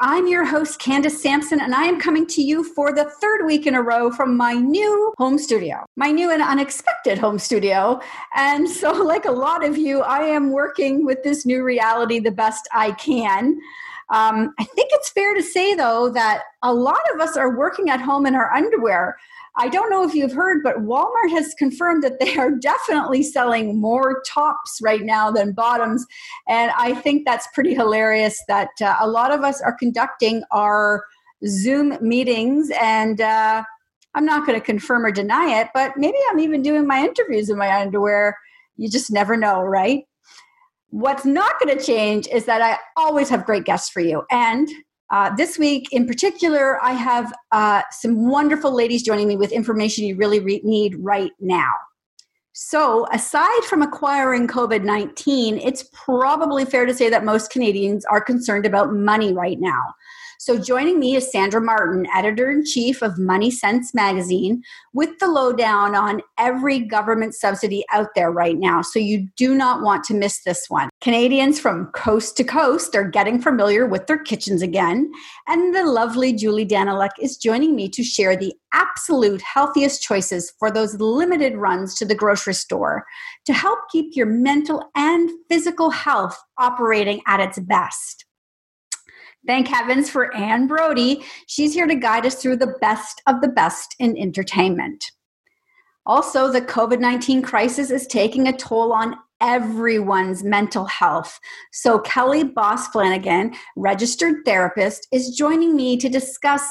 [0.00, 3.66] I'm your host, Candace Sampson, and I am coming to you for the third week
[3.66, 8.00] in a row from my new home studio, my new and unexpected home studio.
[8.34, 12.30] And so, like a lot of you, I am working with this new reality the
[12.30, 13.58] best I can.
[14.10, 17.90] Um, I think it's fair to say, though, that a lot of us are working
[17.90, 19.18] at home in our underwear.
[19.60, 23.80] I don't know if you've heard, but Walmart has confirmed that they are definitely selling
[23.80, 26.06] more tops right now than bottoms.
[26.46, 31.04] And I think that's pretty hilarious that uh, a lot of us are conducting our
[31.44, 32.70] Zoom meetings.
[32.80, 33.64] And uh,
[34.14, 37.50] I'm not going to confirm or deny it, but maybe I'm even doing my interviews
[37.50, 38.38] in my underwear.
[38.76, 40.04] You just never know, right?
[40.90, 44.22] What's not going to change is that I always have great guests for you.
[44.30, 44.68] And
[45.10, 50.04] uh, this week, in particular, I have uh, some wonderful ladies joining me with information
[50.04, 51.72] you really re- need right now.
[52.52, 58.20] So, aside from acquiring COVID 19, it's probably fair to say that most Canadians are
[58.20, 59.94] concerned about money right now.
[60.40, 65.26] So, joining me is Sandra Martin, editor in chief of Money Sense magazine, with the
[65.26, 68.80] lowdown on every government subsidy out there right now.
[68.82, 70.90] So, you do not want to miss this one.
[71.00, 75.10] Canadians from coast to coast are getting familiar with their kitchens again.
[75.48, 80.70] And the lovely Julie Daniluk is joining me to share the absolute healthiest choices for
[80.70, 83.04] those limited runs to the grocery store
[83.44, 88.24] to help keep your mental and physical health operating at its best.
[89.48, 91.24] Thank heavens for Anne Brodie.
[91.46, 95.10] She's here to guide us through the best of the best in entertainment.
[96.04, 101.40] Also, the COVID 19 crisis is taking a toll on everyone's mental health.
[101.72, 106.66] So, Kelly Bos Flanagan, registered therapist, is joining me to discuss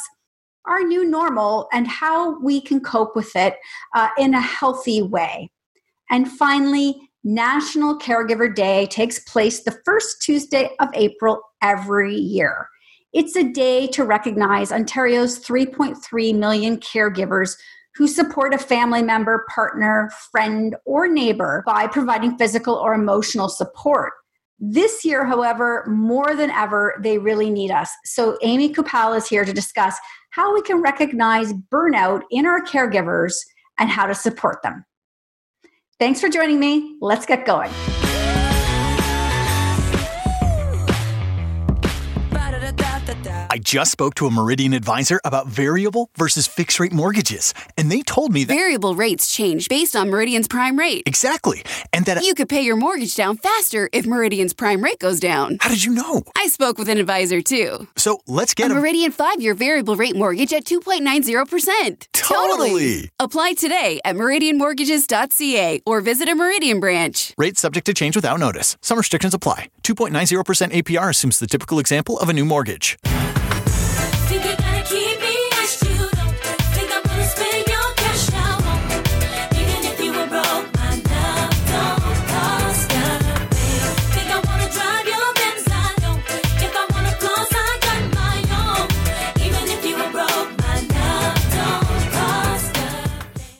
[0.67, 3.55] our new normal and how we can cope with it
[3.95, 5.49] uh, in a healthy way.
[6.11, 12.69] And finally, National Caregiver Day takes place the first Tuesday of April every year.
[13.11, 17.57] It's a day to recognize Ontario's 3.3 million caregivers
[17.95, 24.13] who support a family member, partner, friend, or neighbor by providing physical or emotional support.
[24.57, 27.91] This year, however, more than ever, they really need us.
[28.05, 29.97] So, Amy Coupal is here to discuss
[30.29, 33.33] how we can recognize burnout in our caregivers
[33.77, 34.85] and how to support them.
[35.99, 36.95] Thanks for joining me.
[37.01, 37.71] Let's get going.
[43.67, 48.31] Just spoke to a Meridian advisor about variable versus fixed rate mortgages, and they told
[48.31, 51.03] me that variable rates change based on Meridian's prime rate.
[51.05, 51.63] Exactly.
[51.91, 55.57] And that you could pay your mortgage down faster if Meridian's prime rate goes down.
[55.59, 56.23] How did you know?
[56.37, 57.89] I spoke with an advisor too.
[57.97, 62.07] So let's get a, a Meridian 5 year variable rate mortgage at 2.90%.
[62.13, 62.69] Totally.
[62.69, 63.11] totally.
[63.19, 67.33] Apply today at meridianmortgages.ca or visit a Meridian branch.
[67.37, 68.77] Rates subject to change without notice.
[68.79, 69.67] Some restrictions apply.
[69.83, 72.97] 2.90% APR assumes the typical example of a new mortgage.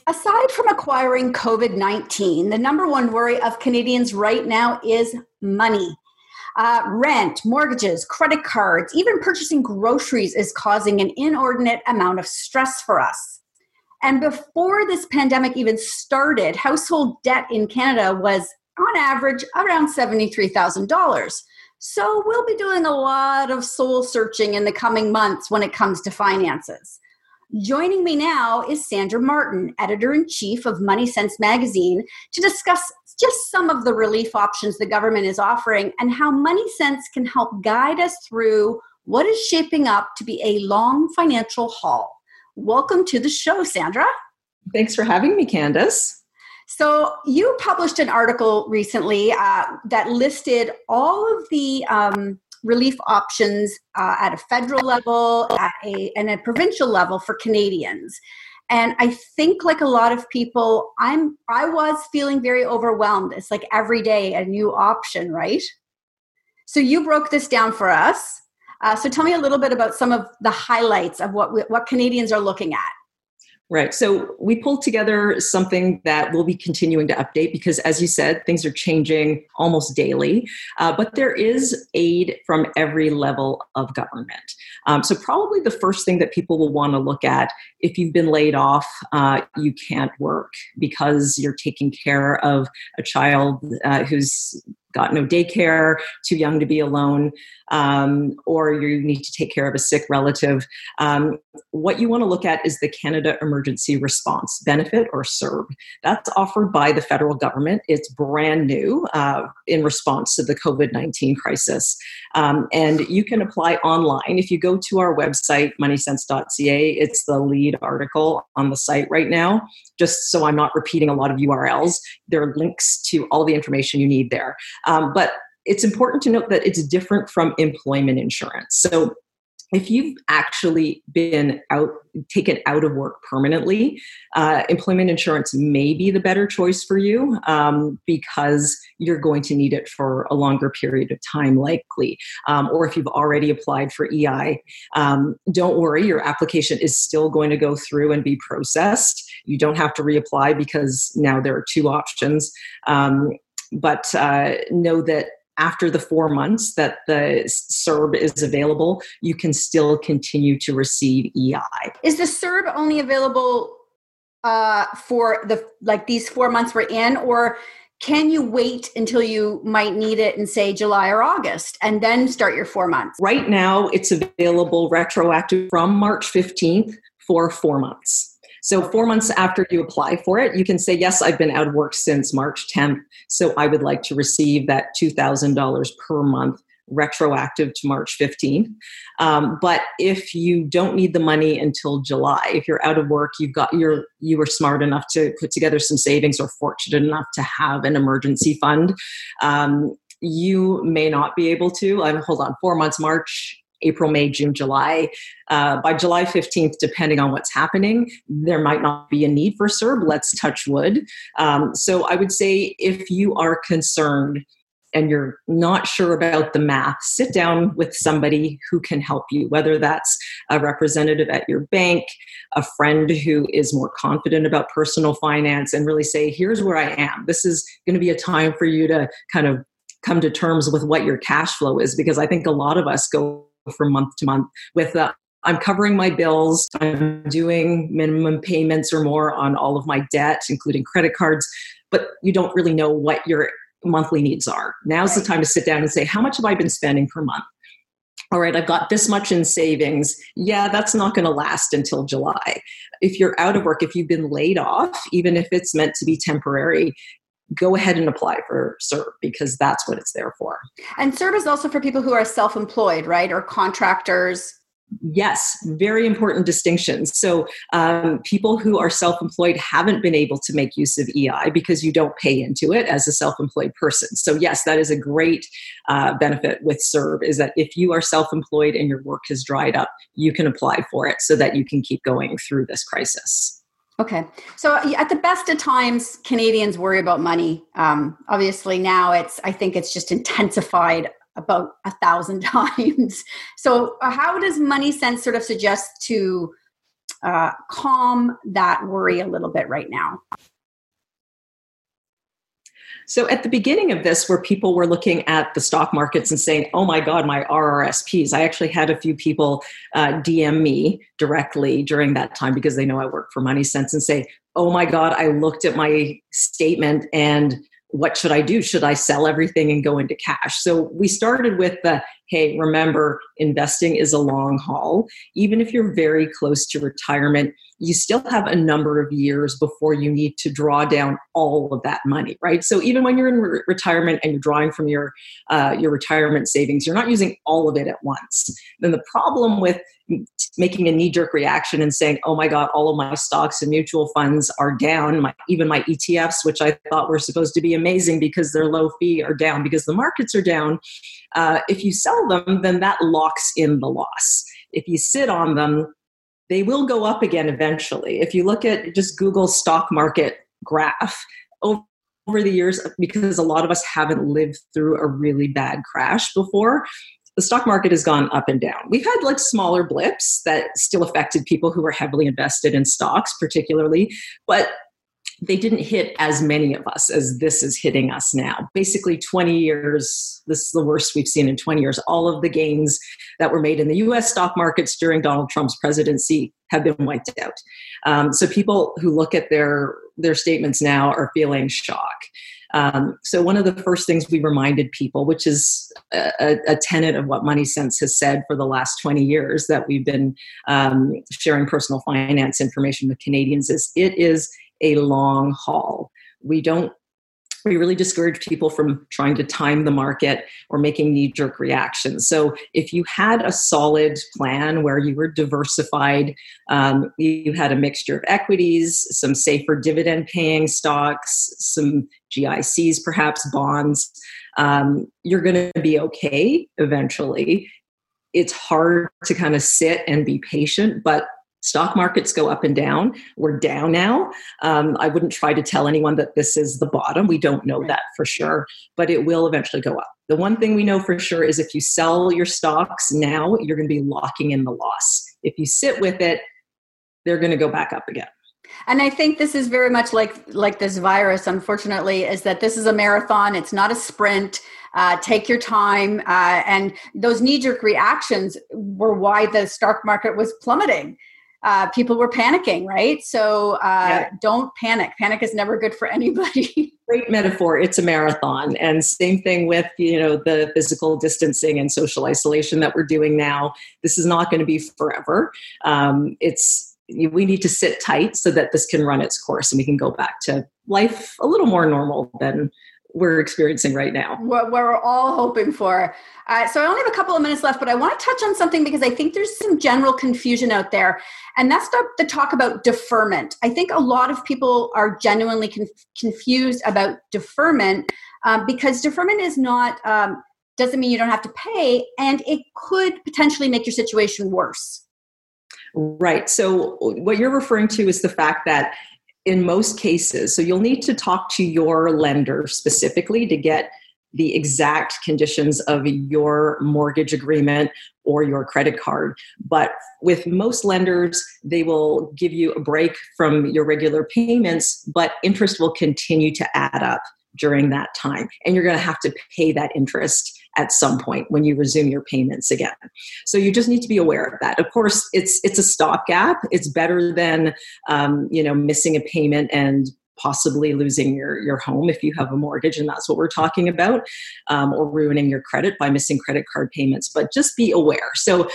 [0.09, 5.95] Aside from acquiring COVID 19, the number one worry of Canadians right now is money.
[6.57, 12.81] Uh, rent, mortgages, credit cards, even purchasing groceries is causing an inordinate amount of stress
[12.81, 13.41] for us.
[14.01, 18.47] And before this pandemic even started, household debt in Canada was
[18.79, 21.41] on average around $73,000.
[21.79, 25.74] So we'll be doing a lot of soul searching in the coming months when it
[25.74, 27.00] comes to finances.
[27.62, 32.03] Joining me now is Sandra Martin, editor in chief of Money Sense magazine,
[32.33, 32.81] to discuss
[33.19, 37.25] just some of the relief options the government is offering and how Money Sense can
[37.25, 42.13] help guide us through what is shaping up to be a long financial haul.
[42.55, 44.05] Welcome to the show, Sandra.
[44.73, 46.23] Thanks for having me, Candace.
[46.67, 53.73] So, you published an article recently uh, that listed all of the um, relief options
[53.95, 58.19] uh, at a federal level at a, and a provincial level for Canadians.
[58.69, 63.33] And I think, like a lot of people, I'm I was feeling very overwhelmed.
[63.33, 65.63] It's like every day a new option, right?
[66.65, 68.41] So you broke this down for us.
[68.81, 71.87] Uh, so tell me a little bit about some of the highlights of what what
[71.87, 72.91] Canadians are looking at.
[73.69, 73.93] Right.
[73.93, 78.45] So we pulled together something that we'll be continuing to update because, as you said,
[78.45, 80.47] things are changing almost daily.
[80.77, 84.53] Uh, but there is aid from every level of government.
[84.85, 88.13] Um, so, probably the first thing that people will want to look at if you've
[88.13, 94.05] been laid off, uh, you can't work because you're taking care of a child uh,
[94.05, 94.63] who's
[94.94, 97.31] got no daycare, too young to be alone,
[97.72, 100.68] um, or you need to take care of a sick relative.
[101.00, 101.38] Um,
[101.72, 105.66] what you want to look at is the Canada Emergency Response Benefit, or CERB.
[106.04, 107.81] That's offered by the federal government.
[107.88, 111.98] It's brand new uh, in response to the COVID 19 crisis.
[112.36, 114.38] Um, and you can apply online.
[114.38, 119.30] If you go to our website, moneysense.ca, it's the lead article on the site right
[119.30, 119.68] now.
[119.98, 123.56] Just so I'm not repeating a lot of URLs, there are links to all the
[123.56, 124.56] information you need there.
[124.88, 125.34] Um, but
[125.66, 128.78] it's important to note that it's different from employment insurance.
[128.78, 129.13] So
[129.74, 131.89] if you've actually been out
[132.30, 134.01] taken out of work permanently
[134.36, 139.56] uh, employment insurance may be the better choice for you um, because you're going to
[139.56, 142.18] need it for a longer period of time likely.
[142.48, 144.62] Um, or if you've already applied for ei
[144.95, 149.30] um, don't worry your application is still going to go through and be processed.
[149.45, 152.51] You don't have to reapply because now there are two options.
[152.88, 153.31] Um,
[153.71, 155.27] but uh, know that
[155.57, 161.31] after the four months that the CERB is available, you can still continue to receive
[161.35, 161.91] EI.
[162.03, 163.75] Is the CERB only available
[164.43, 167.57] uh, for the like these four months we're in, or
[167.99, 172.27] can you wait until you might need it in say July or August and then
[172.27, 173.17] start your four months?
[173.19, 178.37] Right now, it's available retroactive from March 15th for four months.
[178.67, 181.69] So, four months after you apply for it, you can say, Yes, I've been out
[181.69, 182.99] of work since March 10th.
[183.29, 188.67] So, I would like to receive that $2,000 per month retroactive to March 15th.
[189.21, 193.31] Um, but if you don't need the money until July, if you're out of work,
[193.39, 197.25] you've got you're you were smart enough to put together some savings or fortunate enough
[197.35, 198.93] to have an emergency fund.
[199.41, 202.03] Um, you may not be able to.
[202.03, 205.09] Um, hold on, four months, March, April, May, June, July.
[205.50, 209.68] Uh, by July 15th, depending on what's happening, there might not be a need for
[209.68, 210.07] CERB.
[210.07, 211.06] Let's touch wood.
[211.38, 214.45] Um, so I would say if you are concerned
[214.94, 219.47] and you're not sure about the math, sit down with somebody who can help you,
[219.50, 220.18] whether that's
[220.50, 222.06] a representative at your bank,
[222.56, 226.95] a friend who is more confident about personal finance, and really say, here's where I
[226.97, 227.25] am.
[227.27, 229.63] This is going to be a time for you to kind of
[230.03, 232.88] come to terms with what your cash flow is because I think a lot of
[232.88, 238.41] us go from month to month with uh, I'm covering my bills, I'm doing minimum
[238.41, 241.47] payments or more on all of my debt, including credit cards,
[241.89, 243.49] but you don't really know what your
[243.85, 244.75] monthly needs are.
[244.85, 247.21] Now's the time to sit down and say, how much have I been spending per
[247.21, 247.45] month?
[248.31, 250.17] All right, I've got this much in savings.
[250.35, 252.61] Yeah, that's not going to last until July.
[252.99, 256.05] If you're out of work, if you've been laid off, even if it's meant to
[256.05, 256.93] be temporary,
[257.55, 260.59] go ahead and apply for CERB because that's what it's there for.
[260.97, 263.31] And CERB is also for people who are self employed, right?
[263.31, 264.53] Or contractors.
[265.01, 267.17] Yes, very important distinctions.
[267.19, 271.49] So, um, people who are self employed haven't been able to make use of EI
[271.53, 274.07] because you don't pay into it as a self employed person.
[274.15, 275.45] So, yes, that is a great
[275.89, 279.43] uh, benefit with CERB is that if you are self employed and your work has
[279.43, 282.85] dried up, you can apply for it so that you can keep going through this
[282.85, 283.56] crisis.
[283.99, 284.25] Okay.
[284.55, 287.63] So at the best of times, Canadians worry about money.
[287.75, 293.24] Um, obviously, now it's, I think it's just intensified about a thousand times.
[293.57, 296.53] So, uh, how does Money Sense sort of suggest to
[297.24, 300.19] uh, calm that worry a little bit right now?
[303.07, 306.39] So at the beginning of this, where people were looking at the stock markets and
[306.39, 309.63] saying, "Oh my God, my RRSPs," I actually had a few people
[309.95, 313.93] uh, DM me directly during that time because they know I work for Money Sense
[313.93, 317.55] and say, "Oh my God, I looked at my statement and."
[317.89, 318.62] What should I do?
[318.62, 320.62] Should I sell everything and go into cash?
[320.62, 325.08] So we started with the hey, remember, investing is a long haul.
[325.36, 329.94] Even if you're very close to retirement, you still have a number of years before
[329.94, 332.63] you need to draw down all of that money, right?
[332.63, 335.13] So even when you're in re- retirement and you're drawing from your
[335.50, 338.50] uh, your retirement savings, you're not using all of it at once.
[338.79, 339.79] Then the problem with
[340.57, 343.69] making a knee jerk reaction and saying, "Oh my God, all of my stocks and
[343.69, 345.21] mutual funds are down.
[345.21, 348.89] My, even my ETFs, which I thought were supposed to be amazing because they're low
[348.99, 350.79] fee, are down because the markets are down."
[351.35, 354.43] Uh, if you sell them, then that locks in the loss.
[354.71, 355.93] If you sit on them,
[356.49, 358.21] they will go up again eventually.
[358.21, 361.25] If you look at just Google stock market graph
[361.61, 361.81] over,
[362.27, 366.33] over the years, because a lot of us haven't lived through a really bad crash
[366.33, 366.85] before,
[367.38, 368.82] the stock market has gone up and down.
[368.89, 373.34] We've had like smaller blips that still affected people who were heavily invested in stocks,
[373.39, 374.12] particularly,
[374.48, 374.72] but
[375.39, 378.67] they didn't hit as many of us as this is hitting us now.
[378.74, 382.00] Basically, 20 years, this is the worst we've seen in 20 years.
[382.08, 383.00] All of the gains
[383.39, 387.32] that were made in the US stock markets during Donald Trump's presidency have been wiped
[387.39, 387.53] out.
[388.08, 392.15] Um, so people who look at their, their statements now are feeling shock.
[392.74, 397.15] Um, so, one of the first things we reminded people, which is a, a, tenet
[397.15, 400.36] of what Money Sense has said for the last 20 years that we've been
[400.67, 404.50] um, sharing personal finance information with Canadians, is it is
[404.81, 406.12] a long haul.
[406.43, 406.91] We don't
[407.67, 412.27] we really discourage people from trying to time the market or making knee jerk reactions.
[412.27, 416.36] So, if you had a solid plan where you were diversified,
[416.69, 423.47] um, you had a mixture of equities, some safer dividend paying stocks, some GICs, perhaps
[423.51, 424.12] bonds,
[424.57, 427.69] um, you're going to be okay eventually.
[428.33, 431.27] It's hard to kind of sit and be patient, but
[431.67, 433.13] stock markets go up and down.
[433.36, 434.31] We're down now.
[434.62, 437.27] Um, I wouldn't try to tell anyone that this is the bottom.
[437.27, 440.12] We don't know that for sure, but it will eventually go up.
[440.29, 443.77] The one thing we know for sure is if you sell your stocks now, you're
[443.77, 445.25] going to be locking in the loss.
[445.43, 446.41] If you sit with it,
[447.25, 448.27] they're going to go back up again.
[448.88, 451.47] And I think this is very much like like this virus.
[451.47, 453.55] Unfortunately, is that this is a marathon.
[453.55, 454.62] It's not a sprint.
[454.93, 456.19] Uh, take your time.
[456.21, 461.17] Uh, and those knee jerk reactions were why the stock market was plummeting
[461.63, 463.23] uh, people were panicking, right?
[463.23, 464.29] So uh, yeah.
[464.41, 465.11] don't panic.
[465.19, 466.93] Panic is never good for anybody.
[467.07, 467.79] Great metaphor.
[467.79, 472.79] It's a marathon, and same thing with you know the physical distancing and social isolation
[472.81, 473.73] that we're doing now.
[474.03, 475.51] This is not going to be forever.
[475.85, 479.77] Um, it's we need to sit tight so that this can run its course and
[479.79, 482.69] we can go back to life a little more normal than
[483.13, 484.37] we're experiencing right now.
[484.41, 486.15] What we're all hoping for.
[486.47, 488.41] Uh, so I only have a couple of minutes left, but I want to touch
[488.43, 491.19] on something because I think there's some general confusion out there,
[491.57, 493.55] and that's the, the talk about deferment.
[493.63, 498.11] I think a lot of people are genuinely conf- confused about deferment
[498.45, 500.41] um, because deferment is not um,
[500.77, 505.03] doesn't mean you don't have to pay, and it could potentially make your situation worse.
[505.95, 506.49] Right.
[506.49, 508.93] So, what you're referring to is the fact that
[509.48, 510.54] in most cases.
[510.54, 513.92] So you'll need to talk to your lender specifically to get
[514.34, 517.89] the exact conditions of your mortgage agreement
[518.25, 519.38] or your credit card.
[519.66, 525.36] But with most lenders, they will give you a break from your regular payments, but
[525.44, 527.22] interest will continue to add up
[527.57, 528.47] during that time.
[528.65, 532.07] And you're going to have to pay that interest at some point when you resume
[532.07, 532.93] your payments again.
[533.45, 534.79] So you just need to be aware of that.
[534.79, 536.57] Of course, it's it's a stopgap.
[536.71, 537.73] It's better than
[538.09, 542.51] um, you know missing a payment and possibly losing your, your home if you have
[542.51, 544.21] a mortgage and that's what we're talking about
[544.67, 548.69] um, or ruining your credit by missing credit card payments but just be aware so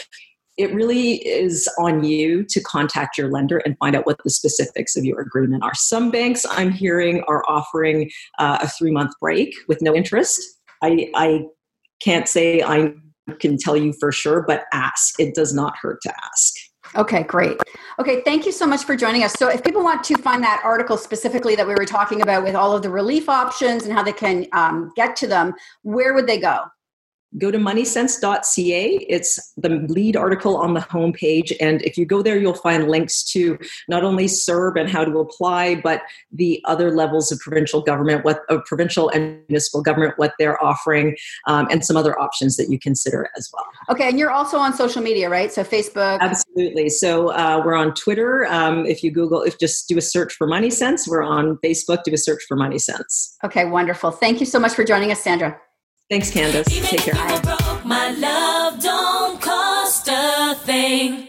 [0.56, 4.97] it really is on you to contact your lender and find out what the specifics
[4.97, 5.75] of your agreement are.
[5.75, 10.42] Some banks I'm hearing are offering uh, a three month break with no interest.
[10.82, 11.47] I, I
[12.02, 12.92] can't say I
[13.38, 15.18] can tell you for sure, but ask.
[15.18, 16.54] It does not hurt to ask.
[16.94, 17.56] Okay, great.
[17.99, 19.32] Okay, thank you so much for joining us.
[19.35, 22.54] So, if people want to find that article specifically that we were talking about with
[22.54, 26.26] all of the relief options and how they can um, get to them, where would
[26.26, 26.64] they go?
[27.38, 29.06] Go to moneysense.ca.
[29.08, 31.52] It's the lead article on the homepage.
[31.60, 33.58] And if you go there, you'll find links to
[33.88, 38.40] not only CERB and how to apply, but the other levels of provincial government, what
[38.48, 42.78] of provincial and municipal government, what they're offering, um, and some other options that you
[42.78, 43.64] consider as well.
[43.90, 45.52] Okay, and you're also on social media, right?
[45.52, 46.20] So Facebook.
[46.20, 46.88] Absolutely.
[46.88, 48.46] So uh, we're on Twitter.
[48.46, 52.02] Um, if you Google, if just do a search for Money Sense, we're on Facebook.
[52.04, 53.36] Do a search for Money Sense.
[53.44, 54.10] Okay, wonderful.
[54.10, 55.58] Thank you so much for joining us, Sandra.
[56.12, 56.71] Thanks, Candace.
[56.71, 57.40] Even Take care.
[57.40, 61.26] Broke, my love don't cost a thing.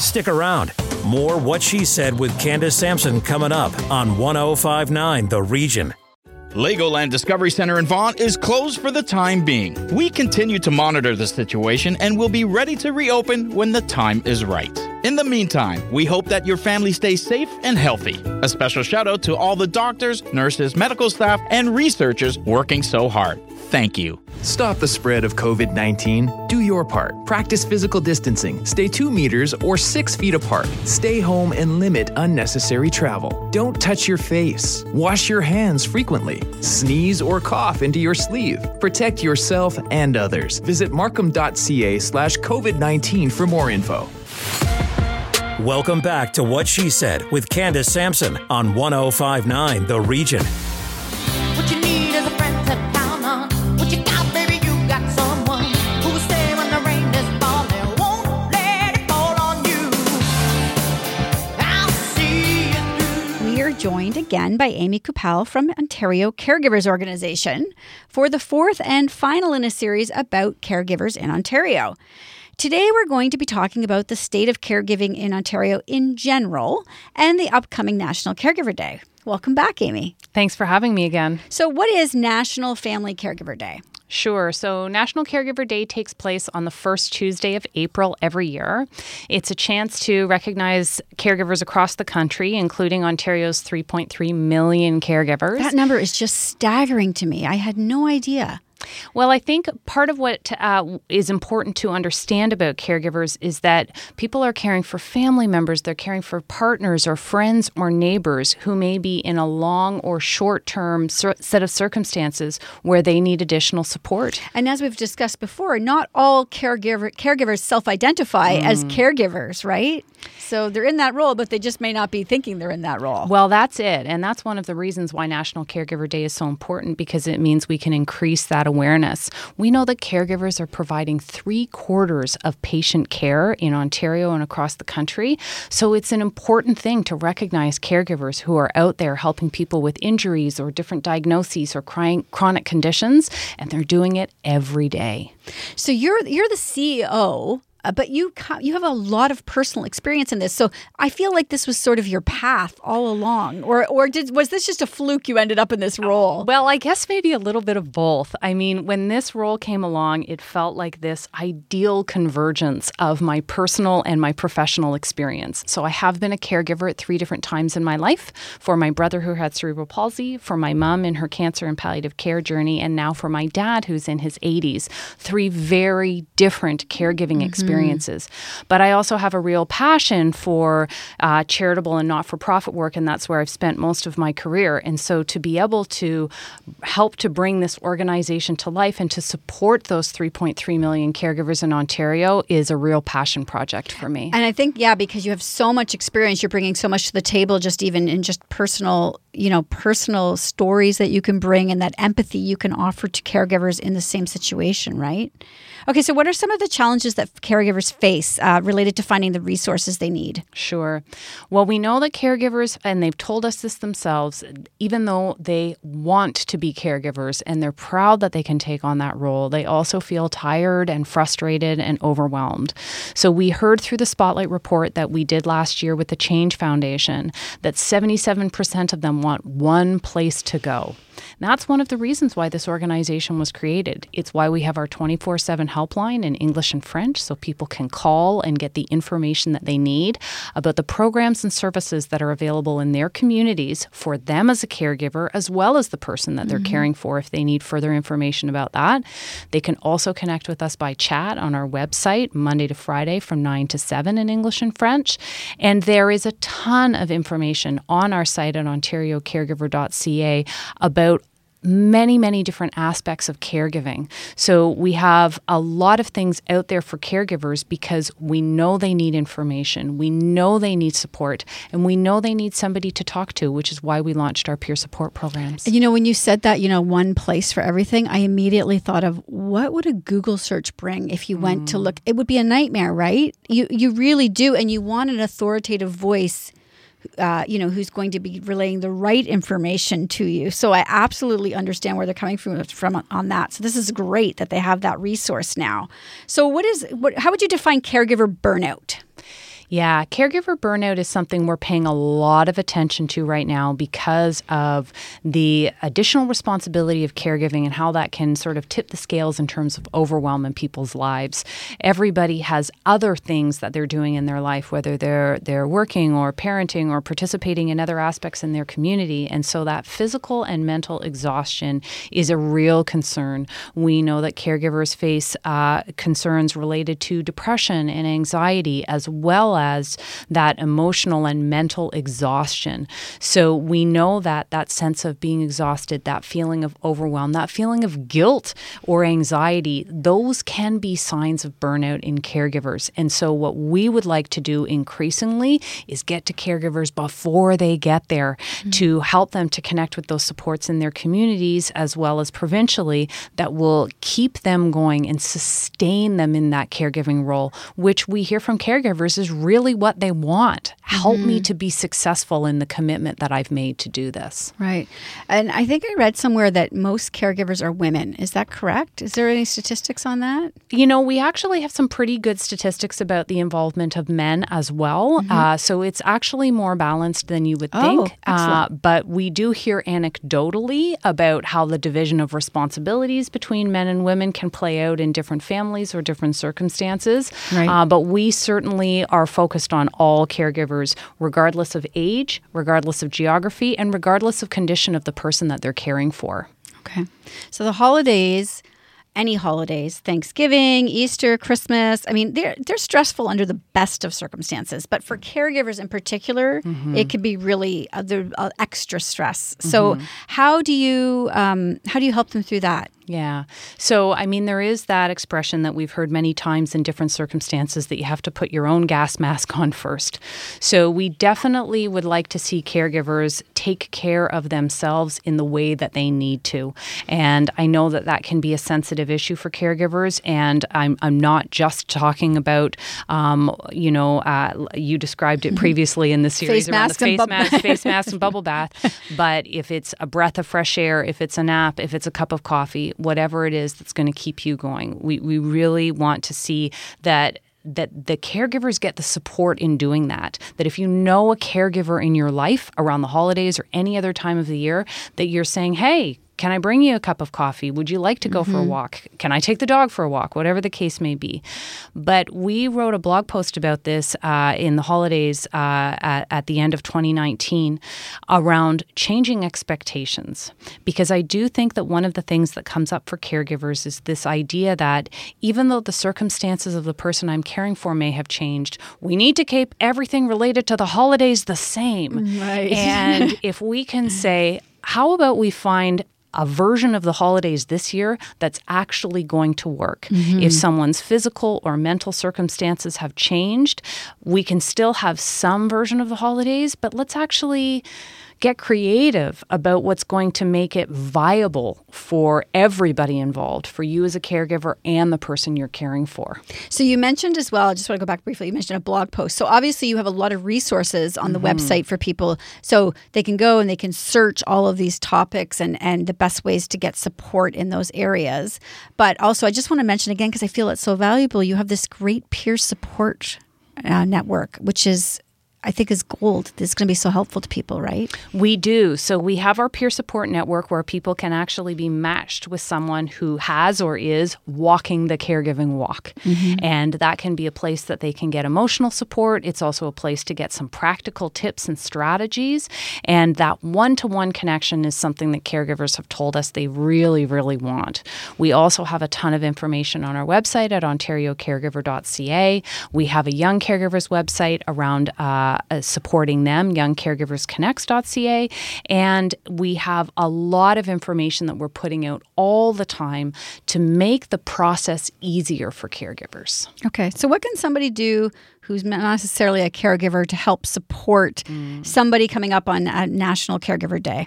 [0.00, 0.72] Stick around.
[1.04, 5.94] More What She Said with Candace Sampson coming up on 1059 The Region.
[6.54, 9.76] Legoland Discovery Center in Vaughan is closed for the time being.
[9.94, 14.22] We continue to monitor the situation and will be ready to reopen when the time
[14.24, 14.76] is right.
[15.04, 18.22] In the meantime, we hope that your family stays safe and healthy.
[18.42, 23.10] A special shout out to all the doctors, nurses, medical staff, and researchers working so
[23.10, 23.38] hard.
[23.68, 24.18] Thank you.
[24.40, 26.32] Stop the spread of COVID 19.
[26.48, 27.12] Do your part.
[27.26, 28.64] Practice physical distancing.
[28.64, 30.66] Stay two meters or six feet apart.
[30.84, 33.50] Stay home and limit unnecessary travel.
[33.50, 34.84] Don't touch your face.
[34.94, 36.40] Wash your hands frequently.
[36.62, 38.58] Sneeze or cough into your sleeve.
[38.80, 40.60] Protect yourself and others.
[40.60, 44.08] Visit markham.ca slash COVID 19 for more info.
[45.60, 50.42] Welcome back to What She Said with Candace Sampson on 1059 The Region.
[63.44, 67.70] We are joined again by Amy Coupal from Ontario Caregivers Organization
[68.08, 71.94] for the fourth and final in a series about caregivers in Ontario.
[72.56, 76.84] Today, we're going to be talking about the state of caregiving in Ontario in general
[77.16, 79.00] and the upcoming National Caregiver Day.
[79.24, 80.16] Welcome back, Amy.
[80.32, 81.40] Thanks for having me again.
[81.48, 83.82] So, what is National Family Caregiver Day?
[84.06, 84.52] Sure.
[84.52, 88.86] So, National Caregiver Day takes place on the first Tuesday of April every year.
[89.28, 95.58] It's a chance to recognize caregivers across the country, including Ontario's 3.3 million caregivers.
[95.58, 97.46] That number is just staggering to me.
[97.46, 98.60] I had no idea.
[99.14, 103.96] Well, I think part of what uh, is important to understand about caregivers is that
[104.16, 108.74] people are caring for family members, they're caring for partners or friends or neighbors who
[108.74, 113.84] may be in a long or short term set of circumstances where they need additional
[113.84, 114.40] support.
[114.54, 118.62] And as we've discussed before, not all caregiver, caregivers self identify mm.
[118.62, 120.04] as caregivers, right?
[120.38, 123.00] So they're in that role, but they just may not be thinking they're in that
[123.00, 123.26] role.
[123.26, 124.06] Well, that's it.
[124.06, 127.40] And that's one of the reasons why National Caregiver Day is so important because it
[127.40, 128.73] means we can increase that awareness.
[129.56, 134.74] We know that caregivers are providing three quarters of patient care in Ontario and across
[134.74, 135.38] the country.
[135.68, 139.96] So it's an important thing to recognize caregivers who are out there helping people with
[140.02, 145.32] injuries or different diagnoses or chronic conditions, and they're doing it every day.
[145.76, 150.32] So you're you're the CEO uh, but you you have a lot of personal experience
[150.32, 153.86] in this, so I feel like this was sort of your path all along, or
[153.86, 156.44] or did was this just a fluke you ended up in this role?
[156.44, 158.34] Well, I guess maybe a little bit of both.
[158.40, 163.42] I mean, when this role came along, it felt like this ideal convergence of my
[163.42, 165.64] personal and my professional experience.
[165.66, 168.90] So I have been a caregiver at three different times in my life for my
[168.90, 172.80] brother who had cerebral palsy, for my mom in her cancer and palliative care journey,
[172.80, 174.88] and now for my dad who's in his 80s.
[175.18, 177.42] Three very different caregiving mm-hmm.
[177.42, 178.26] experiences experiences.
[178.26, 178.64] Mm.
[178.68, 180.88] But I also have a real passion for
[181.20, 184.32] uh, charitable and not for profit work, and that's where I've spent most of my
[184.32, 184.78] career.
[184.78, 186.28] And so to be able to
[186.82, 191.72] help to bring this organization to life and to support those 3.3 million caregivers in
[191.72, 194.30] Ontario is a real passion project for me.
[194.32, 197.12] And I think, yeah, because you have so much experience, you're bringing so much to
[197.12, 201.70] the table, just even in just personal, you know, personal stories that you can bring
[201.70, 205.32] and that empathy you can offer to caregivers in the same situation, right?
[205.86, 209.32] Okay, so what are some of the challenges that caregivers face uh, related to finding
[209.32, 210.42] the resources they need?
[210.52, 211.02] Sure.
[211.50, 214.44] Well, we know that caregivers, and they've told us this themselves,
[214.78, 218.98] even though they want to be caregivers and they're proud that they can take on
[218.98, 222.74] that role, they also feel tired and frustrated and overwhelmed.
[223.14, 226.56] So we heard through the Spotlight report that we did last year with the Change
[226.56, 230.96] Foundation that 77% of them want one place to go.
[231.40, 234.08] That's one of the reasons why this organization was created.
[234.12, 237.88] It's why we have our 24 7 helpline in English and French so people can
[237.88, 240.18] call and get the information that they need
[240.54, 244.66] about the programs and services that are available in their communities for them as a
[244.66, 246.70] caregiver, as well as the person that they're mm-hmm.
[246.70, 249.02] caring for if they need further information about that.
[249.52, 253.42] They can also connect with us by chat on our website Monday to Friday from
[253.42, 255.18] 9 to 7 in English and French.
[255.58, 260.44] And there is a ton of information on our site at ontariocaregiver.ca
[260.80, 261.22] about
[261.64, 264.10] many, many different aspects of caregiving.
[264.36, 268.94] So we have a lot of things out there for caregivers because we know they
[268.94, 273.32] need information, we know they need support, and we know they need somebody to talk
[273.34, 275.66] to, which is why we launched our peer support programs.
[275.66, 278.78] And you know, when you said that, you know, one place for everything, I immediately
[278.78, 281.66] thought of what would a Google search bring if you went mm.
[281.68, 282.00] to look?
[282.06, 283.34] It would be a nightmare, right?
[283.48, 286.52] You you really do, and you want an authoritative voice
[287.18, 290.50] uh, you know, who's going to be relaying the right information to you.
[290.50, 293.52] So I absolutely understand where they're coming from, from on that.
[293.52, 295.88] So this is great that they have that resource now.
[296.26, 297.16] So what is what?
[297.18, 299.00] How would you define caregiver burnout?
[299.74, 304.40] Yeah, caregiver burnout is something we're paying a lot of attention to right now because
[304.48, 304.92] of
[305.24, 309.48] the additional responsibility of caregiving and how that can sort of tip the scales in
[309.48, 311.44] terms of overwhelm in people's lives.
[311.80, 316.32] Everybody has other things that they're doing in their life, whether they're they're working or
[316.32, 321.00] parenting or participating in other aspects in their community, and so that physical and mental
[321.00, 321.82] exhaustion
[322.12, 323.48] is a real concern.
[323.74, 329.63] We know that caregivers face uh, concerns related to depression and anxiety as well as
[329.64, 329.96] as
[330.30, 332.86] that emotional and mental exhaustion.
[333.18, 337.82] So we know that that sense of being exhausted, that feeling of overwhelm, that feeling
[337.84, 342.90] of guilt or anxiety, those can be signs of burnout in caregivers.
[342.96, 347.76] And so what we would like to do increasingly is get to caregivers before they
[347.76, 348.70] get there mm-hmm.
[348.70, 353.08] to help them to connect with those supports in their communities as well as provincially
[353.36, 358.40] that will keep them going and sustain them in that caregiving role, which we hear
[358.40, 360.74] from caregivers is really really what they want.
[360.82, 364.52] Help me to be successful in the commitment that I've made to do this.
[364.58, 364.86] Right.
[365.28, 368.14] And I think I read somewhere that most caregivers are women.
[368.14, 369.02] Is that correct?
[369.02, 370.52] Is there any statistics on that?
[370.70, 374.70] You know, we actually have some pretty good statistics about the involvement of men as
[374.72, 375.24] well.
[375.30, 378.18] Uh, so it's actually more balanced than you would Oh, think.
[378.26, 384.04] Uh, but we do hear anecdotally about how the division of responsibilities between men and
[384.04, 387.32] women can play out in different families or different circumstances.
[387.52, 387.68] Right.
[387.68, 393.76] Uh, but we certainly are focused on all caregivers, regardless of age, regardless of geography,
[393.76, 396.48] and regardless of condition of the person that they're caring for.
[396.80, 397.04] Okay.
[397.50, 398.62] So the holidays,
[399.16, 404.86] any holidays, Thanksgiving, Easter, Christmas, I mean, they're they're stressful under the best of circumstances,
[404.86, 406.60] but for caregivers in particular,
[406.96, 409.56] it could be really the uh, extra stress.
[409.60, 412.90] So how do you um, how do you help them through that?
[413.06, 413.44] Yeah.
[413.76, 417.88] So, I mean, there is that expression that we've heard many times in different circumstances
[417.88, 420.18] that you have to put your own gas mask on first.
[420.60, 425.74] So, we definitely would like to see caregivers take care of themselves in the way
[425.74, 426.74] that they need to.
[427.08, 430.20] And I know that that can be a sensitive issue for caregivers.
[430.24, 432.76] And I'm, I'm not just talking about,
[433.08, 437.04] um, you know, uh, you described it previously in the series Face around mask the
[437.04, 438.72] face mask, face mask, and bubble bath.
[439.16, 442.10] But if it's a breath of fresh air, if it's a nap, if it's a
[442.10, 445.90] cup of coffee, whatever it is that's going to keep you going, we, we really
[445.90, 446.70] want to see
[447.02, 450.38] that that the caregivers get the support in doing that.
[450.58, 454.12] That if you know a caregiver in your life around the holidays or any other
[454.12, 454.84] time of the year,
[455.16, 457.70] that you're saying, hey, can I bring you a cup of coffee?
[457.70, 459.02] Would you like to go for a walk?
[459.18, 460.34] Can I take the dog for a walk?
[460.34, 461.42] Whatever the case may be.
[461.94, 466.46] But we wrote a blog post about this uh, in the holidays uh, at, at
[466.46, 467.78] the end of 2019
[468.28, 470.52] around changing expectations.
[470.84, 474.00] Because I do think that one of the things that comes up for caregivers is
[474.00, 475.08] this idea that
[475.40, 479.36] even though the circumstances of the person I'm caring for may have changed, we need
[479.36, 482.40] to keep everything related to the holidays the same.
[482.40, 482.72] Right.
[482.72, 487.94] And if we can say, how about we find a version of the holidays this
[487.94, 490.08] year that's actually going to work.
[490.10, 490.40] Mm-hmm.
[490.40, 493.82] If someone's physical or mental circumstances have changed,
[494.22, 497.84] we can still have some version of the holidays, but let's actually
[498.40, 504.14] get creative about what's going to make it viable for everybody involved, for you as
[504.14, 506.40] a caregiver and the person you're caring for.
[506.68, 508.80] So you mentioned as well, I just want to go back briefly, you mentioned a
[508.80, 509.36] blog post.
[509.36, 513.22] So obviously you have a lot of resources on the website for people so they
[513.22, 516.68] can go and they can search all of these topics and and the best ways
[516.68, 518.60] to get support in those areas.
[518.96, 521.56] But also I just want to mention again because I feel it's so valuable, you
[521.56, 523.38] have this great peer support
[523.84, 525.20] uh, network which is
[525.64, 526.52] I think is gold.
[526.56, 528.14] That's going to be so helpful to people, right?
[528.32, 528.96] We do.
[528.96, 533.06] So we have our peer support network where people can actually be matched with someone
[533.06, 536.12] who has or is walking the caregiving walk.
[536.62, 539.44] And that can be a place that they can get emotional support.
[539.44, 542.68] It's also a place to get some practical tips and strategies.
[543.04, 547.24] And that one to one connection is something that caregivers have told us they really,
[547.24, 548.02] really want.
[548.36, 552.62] We also have a ton of information on our website at ontariocaregiver.ca.
[552.92, 558.48] We have a young caregivers website around uh, uh, supporting them, youngcaregiversconnects.ca.
[558.86, 563.32] And we have a lot of information that we're putting out all the time
[563.66, 566.68] to make the process easier for caregivers.
[566.86, 567.10] Okay.
[567.10, 571.42] So, what can somebody do who's not necessarily a caregiver to help support
[571.82, 574.26] somebody coming up on National Caregiver Day?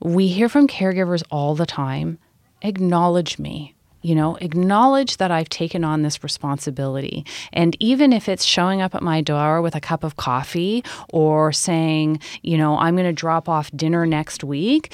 [0.00, 2.18] We hear from caregivers all the time
[2.62, 3.74] acknowledge me.
[4.00, 7.26] You know, acknowledge that I've taken on this responsibility.
[7.52, 11.52] And even if it's showing up at my door with a cup of coffee or
[11.52, 14.92] saying, you know, I'm going to drop off dinner next week,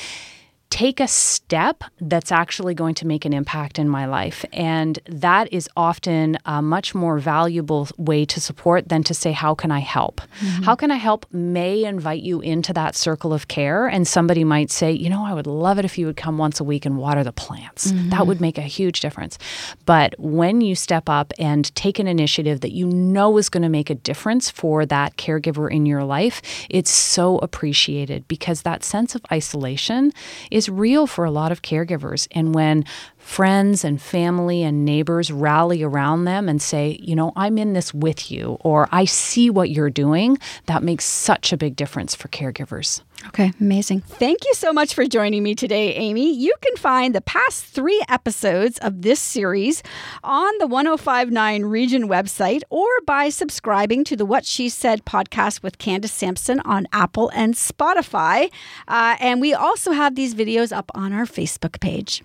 [0.74, 4.44] take a step that's actually going to make an impact in my life.
[4.52, 9.54] And that is often a much more valuable way to support than to say, How
[9.54, 10.20] can I help?
[10.40, 10.64] Mm-hmm.
[10.64, 13.86] How can I help may invite you into that circle of care.
[13.86, 16.58] And somebody might say, You know, I would love it if you would come once
[16.58, 17.92] a week and water the plants.
[17.92, 18.08] Mm-hmm.
[18.08, 19.38] That would make a huge difference.
[19.86, 23.68] But when you step up and take an initiative that you know is going to
[23.68, 29.14] make a difference for that caregiver in your life, it's so appreciated because that sense
[29.14, 30.12] of isolation
[30.50, 32.26] is real for a lot of caregivers.
[32.32, 32.84] And when
[33.24, 37.92] friends and family and neighbors rally around them and say, you know, I'm in this
[37.92, 42.28] with you, or I see what you're doing, that makes such a big difference for
[42.28, 43.00] caregivers.
[43.28, 44.02] Okay, amazing.
[44.02, 46.34] Thank you so much for joining me today, Amy.
[46.34, 49.82] You can find the past three episodes of this series
[50.22, 55.78] on the 1059 Region website or by subscribing to the What She Said podcast with
[55.78, 58.50] Candace Sampson on Apple and Spotify.
[58.86, 62.22] Uh, and we also have these videos up on our Facebook page.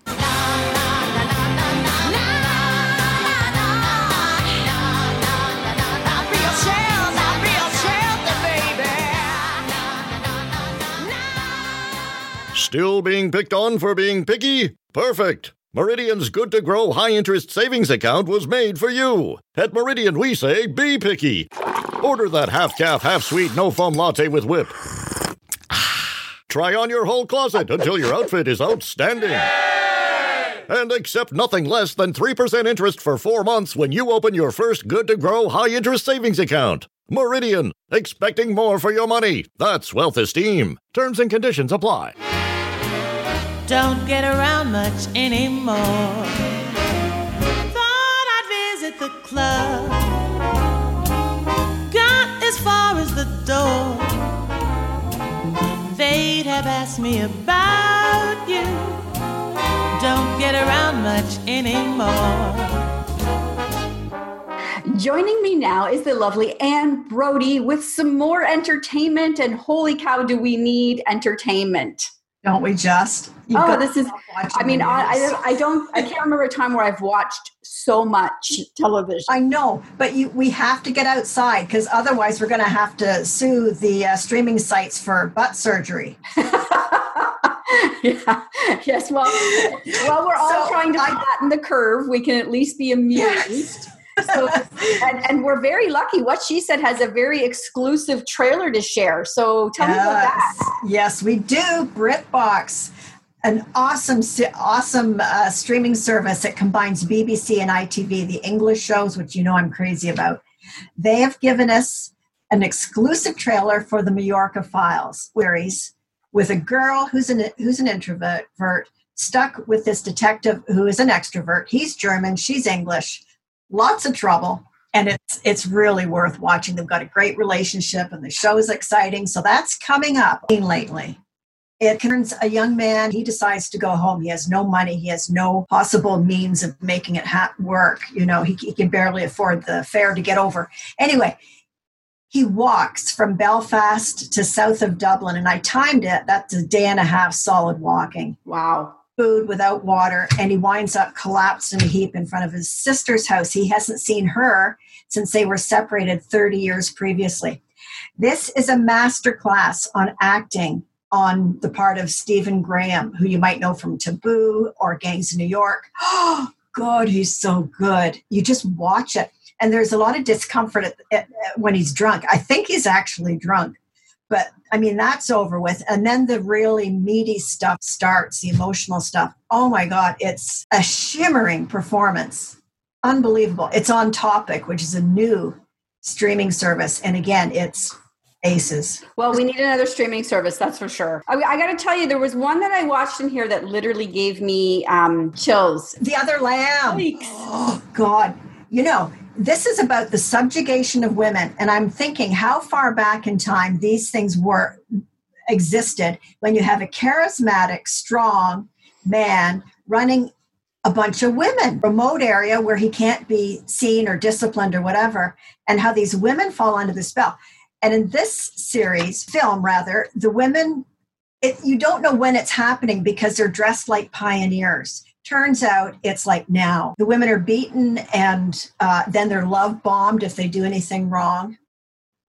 [12.70, 14.76] Still being picked on for being picky?
[14.92, 15.52] Perfect.
[15.74, 19.38] Meridian's good to grow high interest savings account was made for you.
[19.56, 21.48] At Meridian, we say be picky.
[22.00, 24.68] Order that half caf, half sweet, no foam latte with whip.
[26.48, 29.36] Try on your whole closet until your outfit is outstanding.
[30.68, 34.86] And accept nothing less than 3% interest for four months when you open your first
[34.86, 36.86] good to grow high interest savings account.
[37.10, 39.46] Meridian, expecting more for your money.
[39.58, 40.78] That's wealth esteem.
[40.94, 42.14] Terms and conditions apply.
[43.70, 45.76] Don't get around much anymore.
[47.76, 48.46] Thought I'd
[48.80, 49.88] visit the club.
[51.92, 53.96] Got as far as the door.
[55.96, 58.64] They'd have asked me about you.
[60.00, 62.56] Don't get around much anymore.
[64.96, 69.38] Joining me now is the lovely Anne Brodie with some more entertainment.
[69.38, 72.10] And holy cow, do we need entertainment!
[72.42, 73.32] Don't we just?
[73.48, 74.08] You've oh, this is.
[74.34, 75.90] I mean, I, I, I don't.
[75.94, 79.26] I can't remember a time where I've watched so much television.
[79.28, 82.96] I know, but you, we have to get outside because otherwise we're going to have
[82.98, 86.16] to sue the uh, streaming sites for butt surgery.
[88.02, 88.44] yeah.
[88.84, 89.10] Yes.
[89.10, 89.30] Well,
[90.06, 93.50] while we're all so trying to flatten the curve, we can at least be amused.
[93.50, 94.48] Yes so,
[95.02, 96.22] and, and, we're very lucky.
[96.22, 99.24] What she said has a very exclusive trailer to share.
[99.24, 99.96] So tell yes.
[99.96, 100.80] me about that.
[100.86, 101.90] Yes, we do.
[101.94, 102.90] BritBox,
[103.44, 104.20] an awesome,
[104.54, 109.56] awesome uh, streaming service that combines BBC and ITV, the English shows, which you know
[109.56, 110.42] I'm crazy about.
[110.96, 112.14] They have given us
[112.50, 115.94] an exclusive trailer for the Majorca Files series
[116.32, 118.46] with a girl who's an who's an introvert
[119.14, 121.68] stuck with this detective who is an extrovert.
[121.68, 123.22] He's German, she's English
[123.70, 126.74] lots of trouble and it's it's really worth watching.
[126.74, 131.18] They've got a great relationship and the show is exciting so that's coming up lately.
[131.78, 134.20] It turns a young man he decides to go home.
[134.20, 134.96] He has no money.
[134.96, 138.88] He has no possible means of making it ha- work you know he, he can
[138.88, 140.70] barely afford the fare to get over.
[140.98, 141.36] Anyway
[142.32, 146.86] he walks from belfast to south of dublin and i timed it that's a day
[146.86, 148.36] and a half solid walking.
[148.44, 152.52] Wow food without water, and he winds up collapsed in a heap in front of
[152.52, 153.52] his sister's house.
[153.52, 154.78] He hasn't seen her
[155.08, 157.60] since they were separated 30 years previously.
[158.18, 163.38] This is a master class on acting on the part of Stephen Graham, who you
[163.38, 165.90] might know from Taboo or Gangs of New York.
[166.00, 168.22] Oh, God, he's so good.
[168.30, 169.30] You just watch it.
[169.60, 172.24] And there's a lot of discomfort at, at, when he's drunk.
[172.30, 173.76] I think he's actually drunk
[174.30, 175.82] but I mean, that's over with.
[175.90, 179.34] And then the really meaty stuff starts, the emotional stuff.
[179.50, 182.62] Oh my God, it's a shimmering performance.
[183.02, 183.68] Unbelievable.
[183.74, 185.54] It's on Topic, which is a new
[186.00, 187.00] streaming service.
[187.02, 187.96] And again, it's
[188.44, 189.04] aces.
[189.16, 191.22] Well, we need another streaming service, that's for sure.
[191.28, 193.64] I, I got to tell you, there was one that I watched in here that
[193.64, 195.92] literally gave me um, chills.
[196.00, 196.98] The Other Lamb.
[197.22, 198.38] Oh, God.
[198.70, 203.26] You know, this is about the subjugation of women and i'm thinking how far back
[203.26, 204.80] in time these things were
[205.48, 208.68] existed when you have a charismatic strong
[209.04, 210.30] man running
[210.84, 215.36] a bunch of women remote area where he can't be seen or disciplined or whatever
[215.68, 217.38] and how these women fall under the spell.
[217.82, 220.84] And in this series film rather the women
[221.42, 226.26] it, you don't know when it's happening because they're dressed like pioneers Turns out it's
[226.26, 226.96] like now.
[226.98, 231.56] The women are beaten and uh, then they're love bombed if they do anything wrong.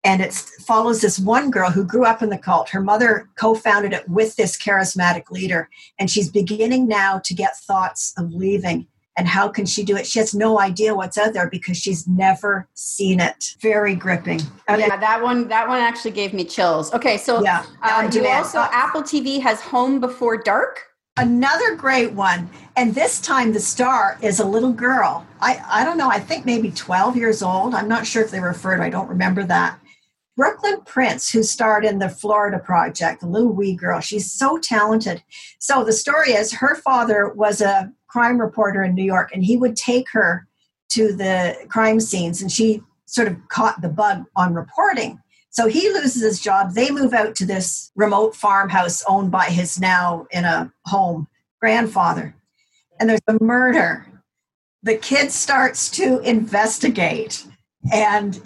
[0.04, 2.68] And it follows this one girl who grew up in the cult.
[2.68, 5.68] Her mother co founded it with this charismatic leader.
[5.98, 8.86] And she's beginning now to get thoughts of leaving.
[9.16, 10.06] And how can she do it?
[10.06, 13.56] She has no idea what's out there because she's never seen it.
[13.60, 14.40] Very gripping.
[14.68, 14.86] Okay.
[14.86, 15.48] Yeah, that one.
[15.48, 16.94] That one actually gave me chills.
[16.94, 20.91] Okay, so yeah, uh, you also Apple TV has Home Before Dark.
[21.18, 22.48] Another great one.
[22.74, 25.26] And this time the star is a little girl.
[25.40, 27.74] I, I don't know, I think maybe 12 years old.
[27.74, 29.78] I'm not sure if they referred, I don't remember that.
[30.34, 34.00] Brooklyn Prince, who starred in the Florida Project, a little wee girl.
[34.00, 35.22] She's so talented.
[35.58, 39.58] So the story is her father was a crime reporter in New York, and he
[39.58, 40.48] would take her
[40.90, 45.21] to the crime scenes, and she sort of caught the bug on reporting.
[45.52, 46.72] So he loses his job.
[46.72, 51.28] They move out to this remote farmhouse owned by his now in a home
[51.60, 52.34] grandfather.
[52.98, 54.06] And there's a murder.
[54.82, 57.46] The kid starts to investigate.
[57.92, 58.40] And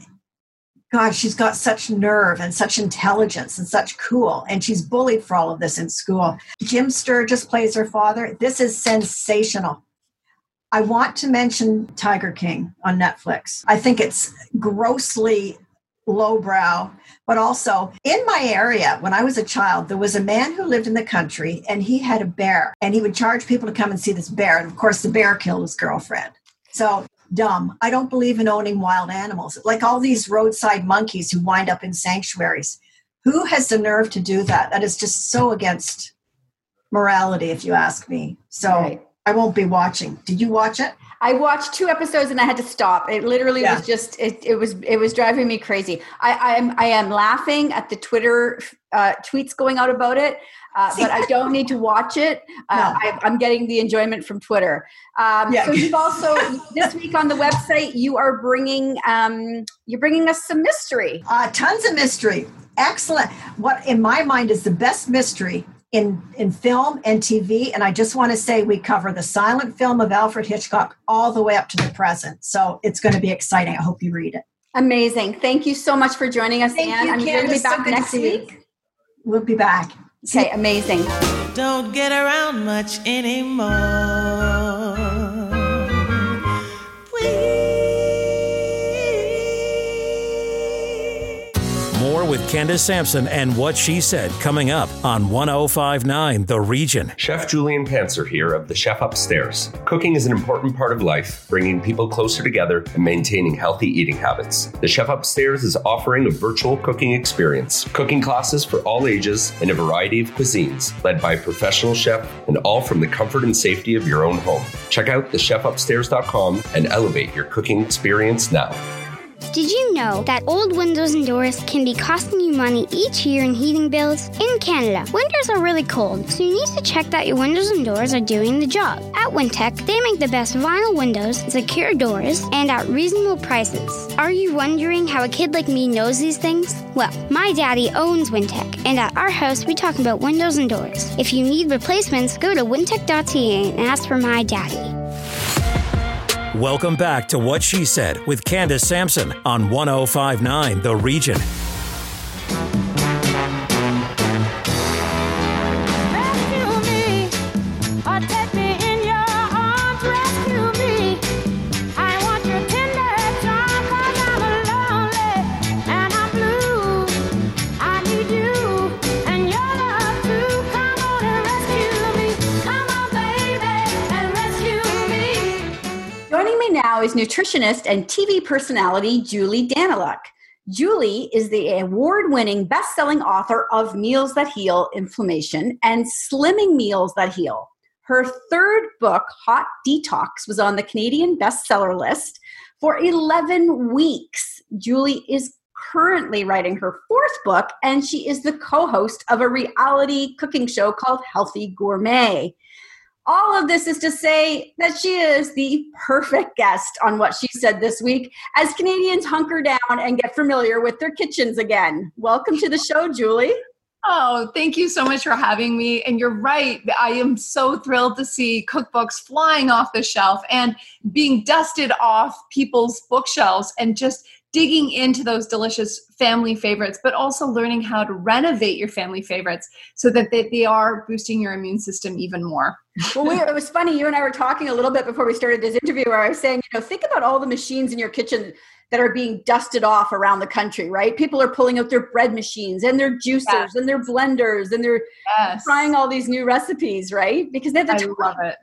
[0.92, 4.44] God, she's got such nerve and such intelligence and such cool.
[4.48, 6.36] And she's bullied for all of this in school.
[6.60, 8.36] Jim Sturgess plays her father.
[8.40, 9.84] This is sensational.
[10.72, 13.64] I want to mention Tiger King on Netflix.
[13.68, 15.56] I think it's grossly
[16.06, 16.90] lowbrow,
[17.26, 20.64] but also in my area, when I was a child, there was a man who
[20.64, 23.74] lived in the country and he had a bear and he would charge people to
[23.74, 24.58] come and see this bear.
[24.58, 26.32] And of course, the bear killed his girlfriend.
[26.70, 27.76] So dumb.
[27.80, 29.58] I don't believe in owning wild animals.
[29.64, 32.78] Like all these roadside monkeys who wind up in sanctuaries.
[33.24, 34.70] Who has the nerve to do that?
[34.70, 36.12] That is just so against
[36.92, 38.36] morality, if you ask me.
[38.48, 39.06] So right.
[39.26, 40.14] I won't be watching.
[40.24, 40.94] Did you watch it?
[41.20, 43.11] I watched two episodes and I had to stop.
[43.11, 43.76] It literally yeah.
[43.76, 46.02] was just it, it was it was driving me crazy.
[46.20, 48.61] I, I am I am laughing at the Twitter
[48.92, 50.38] uh, tweets going out about it,
[50.76, 52.42] uh, but I don't need to watch it.
[52.68, 53.11] Uh, no.
[53.22, 54.87] I, am getting the enjoyment from Twitter.
[55.18, 55.64] Um, yeah.
[55.66, 56.37] So you've also
[56.74, 61.22] this week on the website you are bringing um, you're bringing us some mystery.
[61.29, 62.46] Uh, tons of mystery.
[62.76, 63.31] Excellent.
[63.57, 65.64] What in my mind is the best mystery
[65.96, 67.72] in, in film and TV.
[67.72, 71.32] And I just want to say we cover the silent film of Alfred Hitchcock all
[71.32, 72.44] the way up to the present.
[72.44, 73.74] So it's going to be exciting.
[73.74, 74.42] I hope you read it.
[74.74, 75.40] Amazing.
[75.40, 77.06] Thank you so much for joining us, Thank Anne.
[77.06, 78.61] You, I'm going to be back so next week.
[79.24, 79.90] We'll be back.
[80.28, 81.02] Okay, amazing.
[81.54, 84.25] Don't get around much anymore.
[92.48, 97.12] Candace Sampson and what she said coming up on 1059 The Region.
[97.16, 99.72] Chef Julian Pantzer here of the Chef Upstairs.
[99.85, 104.16] Cooking is an important part of life, bringing people closer together and maintaining healthy eating
[104.16, 104.66] habits.
[104.80, 109.70] The Chef Upstairs is offering a virtual cooking experience, cooking classes for all ages in
[109.70, 113.56] a variety of cuisines, led by a professional chef, and all from the comfort and
[113.56, 114.62] safety of your own home.
[114.88, 118.70] Check out thechefupstairs.com and elevate your cooking experience now.
[119.52, 123.42] Did you know that old windows and doors can be costing you money each year
[123.42, 124.28] in heating bills?
[124.38, 127.85] In Canada, winters are really cold, so you need to check that your windows and
[127.85, 129.02] doors are doing the job.
[129.14, 134.14] At Wintec, they make the best vinyl windows, secure doors, and at reasonable prices.
[134.18, 136.74] Are you wondering how a kid like me knows these things?
[136.94, 141.14] Well, my daddy owns Wintec, and at our house we talk about windows and doors.
[141.18, 144.95] If you need replacements, go to wintec.ca and ask for my daddy.
[146.60, 151.36] Welcome back to What She Said with Candace Sampson on 1059 The Region.
[177.14, 180.18] Nutritionist and TV personality Julie Daniluk.
[180.68, 186.74] Julie is the award winning best selling author of Meals That Heal Inflammation and Slimming
[186.74, 187.68] Meals That Heal.
[188.02, 192.40] Her third book, Hot Detox, was on the Canadian bestseller list
[192.80, 194.60] for 11 weeks.
[194.76, 195.54] Julie is
[195.92, 200.66] currently writing her fourth book, and she is the co host of a reality cooking
[200.66, 202.54] show called Healthy Gourmet.
[203.28, 207.48] All of this is to say that she is the perfect guest on what she
[207.48, 212.12] said this week as Canadians hunker down and get familiar with their kitchens again.
[212.16, 213.52] Welcome to the show, Julie.
[214.04, 216.02] Oh, thank you so much for having me.
[216.04, 216.80] And you're right.
[217.00, 220.76] I am so thrilled to see cookbooks flying off the shelf and
[221.10, 224.24] being dusted off people's bookshelves and just
[224.56, 229.68] digging into those delicious family favorites, but also learning how to renovate your family favorites
[229.94, 232.74] so that they, they are boosting your immune system even more.
[233.14, 233.98] well, we, it was funny.
[233.98, 236.30] You and I were talking a little bit before we started this interview where I
[236.30, 238.54] was saying, you know, think about all the machines in your kitchen
[238.90, 241.14] that are being dusted off around the country, right?
[241.18, 243.74] People are pulling out their bread machines and their juicers yes.
[243.74, 245.02] and their blenders and they're
[245.38, 245.64] yes.
[245.64, 247.52] trying all these new recipes, right?
[247.52, 248.14] Because they have the I time.
[248.18, 248.56] love it.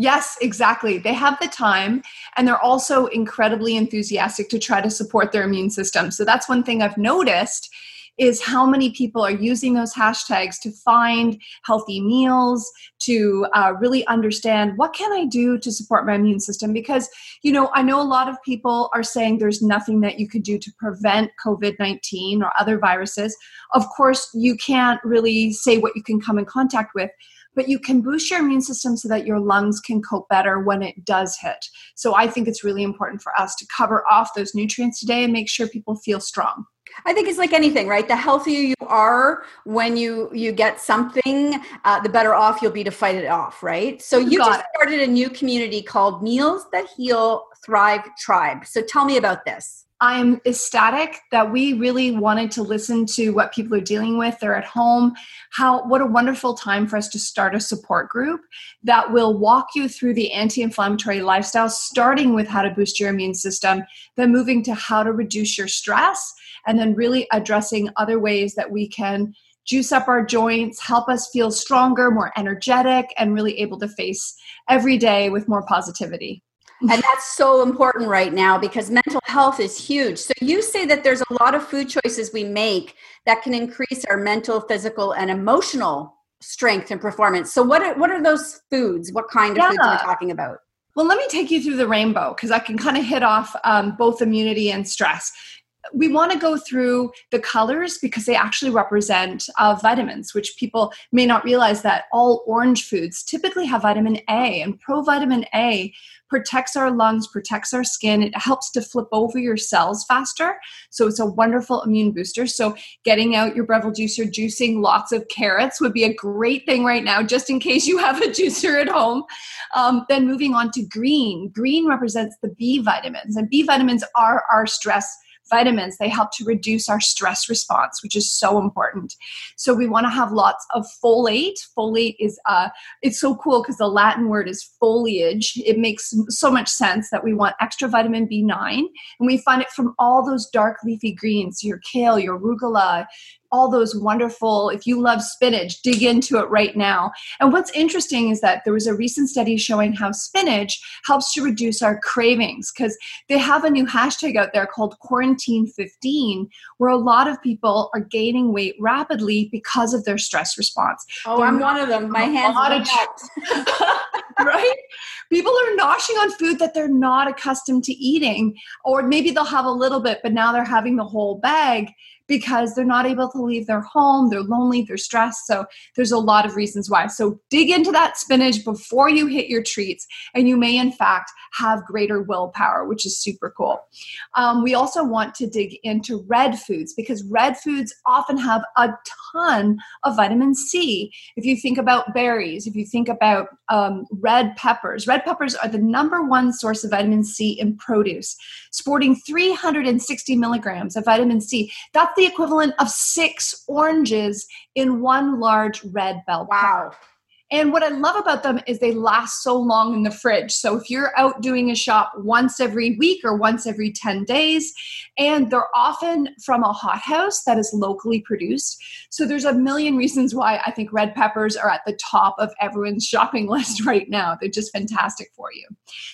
[0.00, 0.96] Yes, exactly.
[0.96, 2.02] They have the time
[2.38, 6.10] and they're also incredibly enthusiastic to try to support their immune system.
[6.10, 7.68] So that's one thing I've noticed
[8.16, 14.06] is how many people are using those hashtags to find healthy meals to uh, really
[14.08, 17.08] understand what can i do to support my immune system because
[17.42, 20.42] you know i know a lot of people are saying there's nothing that you could
[20.42, 23.34] do to prevent covid-19 or other viruses
[23.72, 27.10] of course you can't really say what you can come in contact with
[27.54, 30.82] but you can boost your immune system so that your lungs can cope better when
[30.82, 31.64] it does hit.
[31.94, 35.32] So I think it's really important for us to cover off those nutrients today and
[35.32, 36.64] make sure people feel strong.
[37.06, 38.06] I think it's like anything, right?
[38.06, 42.84] The healthier you are when you you get something, uh, the better off you'll be
[42.84, 44.02] to fight it off, right?
[44.02, 48.66] So you just started a new community called Meals That Heal Thrive Tribe.
[48.66, 49.86] So tell me about this.
[50.02, 54.38] I'm ecstatic that we really wanted to listen to what people are dealing with.
[54.38, 55.12] They're at home.
[55.50, 58.40] How what a wonderful time for us to start a support group
[58.82, 63.34] that will walk you through the anti-inflammatory lifestyle, starting with how to boost your immune
[63.34, 63.82] system,
[64.16, 66.32] then moving to how to reduce your stress,
[66.66, 69.34] and then really addressing other ways that we can
[69.66, 74.34] juice up our joints, help us feel stronger, more energetic, and really able to face
[74.66, 76.42] every day with more positivity
[76.90, 80.18] and that's so important right now because mental health is huge.
[80.18, 82.94] So you say that there's a lot of food choices we make
[83.26, 87.52] that can increase our mental, physical, and emotional strength and performance.
[87.52, 89.12] So what are, what are those foods?
[89.12, 89.68] What kind of yeah.
[89.68, 90.58] foods are we talking about?
[90.96, 93.54] Well, let me take you through the rainbow because I can kind of hit off
[93.64, 95.32] um, both immunity and stress
[95.92, 100.92] we want to go through the colors because they actually represent uh, vitamins, which people
[101.12, 105.92] may not realize that all orange foods typically have vitamin A, and provitamin A
[106.28, 108.22] protects our lungs, protects our skin.
[108.22, 110.60] It helps to flip over your cells faster.
[110.90, 112.46] So it's a wonderful immune booster.
[112.46, 116.84] So getting out your Breville juicer, juicing lots of carrots would be a great thing
[116.84, 119.24] right now, just in case you have a juicer at home.
[119.74, 121.50] Um, then moving on to green.
[121.52, 125.16] Green represents the B vitamins, and B vitamins are our stress
[125.50, 129.14] vitamins they help to reduce our stress response which is so important.
[129.56, 131.58] So we want to have lots of folate.
[131.76, 132.68] Folate is uh
[133.02, 135.54] it's so cool because the latin word is foliage.
[135.66, 139.70] It makes so much sense that we want extra vitamin b9 and we find it
[139.70, 143.06] from all those dark leafy greens your kale your arugula
[143.52, 147.12] all those wonderful, if you love spinach, dig into it right now.
[147.40, 151.42] And what's interesting is that there was a recent study showing how spinach helps to
[151.42, 152.96] reduce our cravings because
[153.28, 156.48] they have a new hashtag out there called quarantine15,
[156.78, 161.04] where a lot of people are gaining weight rapidly because of their stress response.
[161.26, 162.10] Oh, They're I'm one of them.
[162.10, 162.70] My hands are
[164.44, 164.76] right?
[165.30, 169.64] People are noshing on food that they're not accustomed to eating, or maybe they'll have
[169.64, 171.92] a little bit, but now they're having the whole bag
[172.30, 175.48] because they're not able to leave their home, they're lonely, they're stressed.
[175.48, 175.66] So
[175.96, 177.08] there's a lot of reasons why.
[177.08, 181.32] So dig into that spinach before you hit your treats, and you may, in fact,
[181.54, 183.80] have greater willpower, which is super cool.
[184.36, 188.90] Um, we also want to dig into red foods because red foods often have a
[189.32, 191.12] ton of vitamin C.
[191.34, 195.68] If you think about berries, if you think about um, red peppers, red peppers are
[195.68, 198.36] the number one source of vitamin C in produce,
[198.70, 201.72] sporting 360 milligrams of vitamin C.
[201.92, 206.92] That's the equivalent of six oranges in one large red bell wow.
[207.52, 210.52] And what I love about them is they last so long in the fridge.
[210.52, 214.72] So if you're out doing a shop once every week or once every 10 days,
[215.18, 218.80] and they're often from a hothouse that is locally produced.
[219.10, 222.52] So there's a million reasons why I think red peppers are at the top of
[222.60, 224.36] everyone's shopping list right now.
[224.40, 225.66] They're just fantastic for you.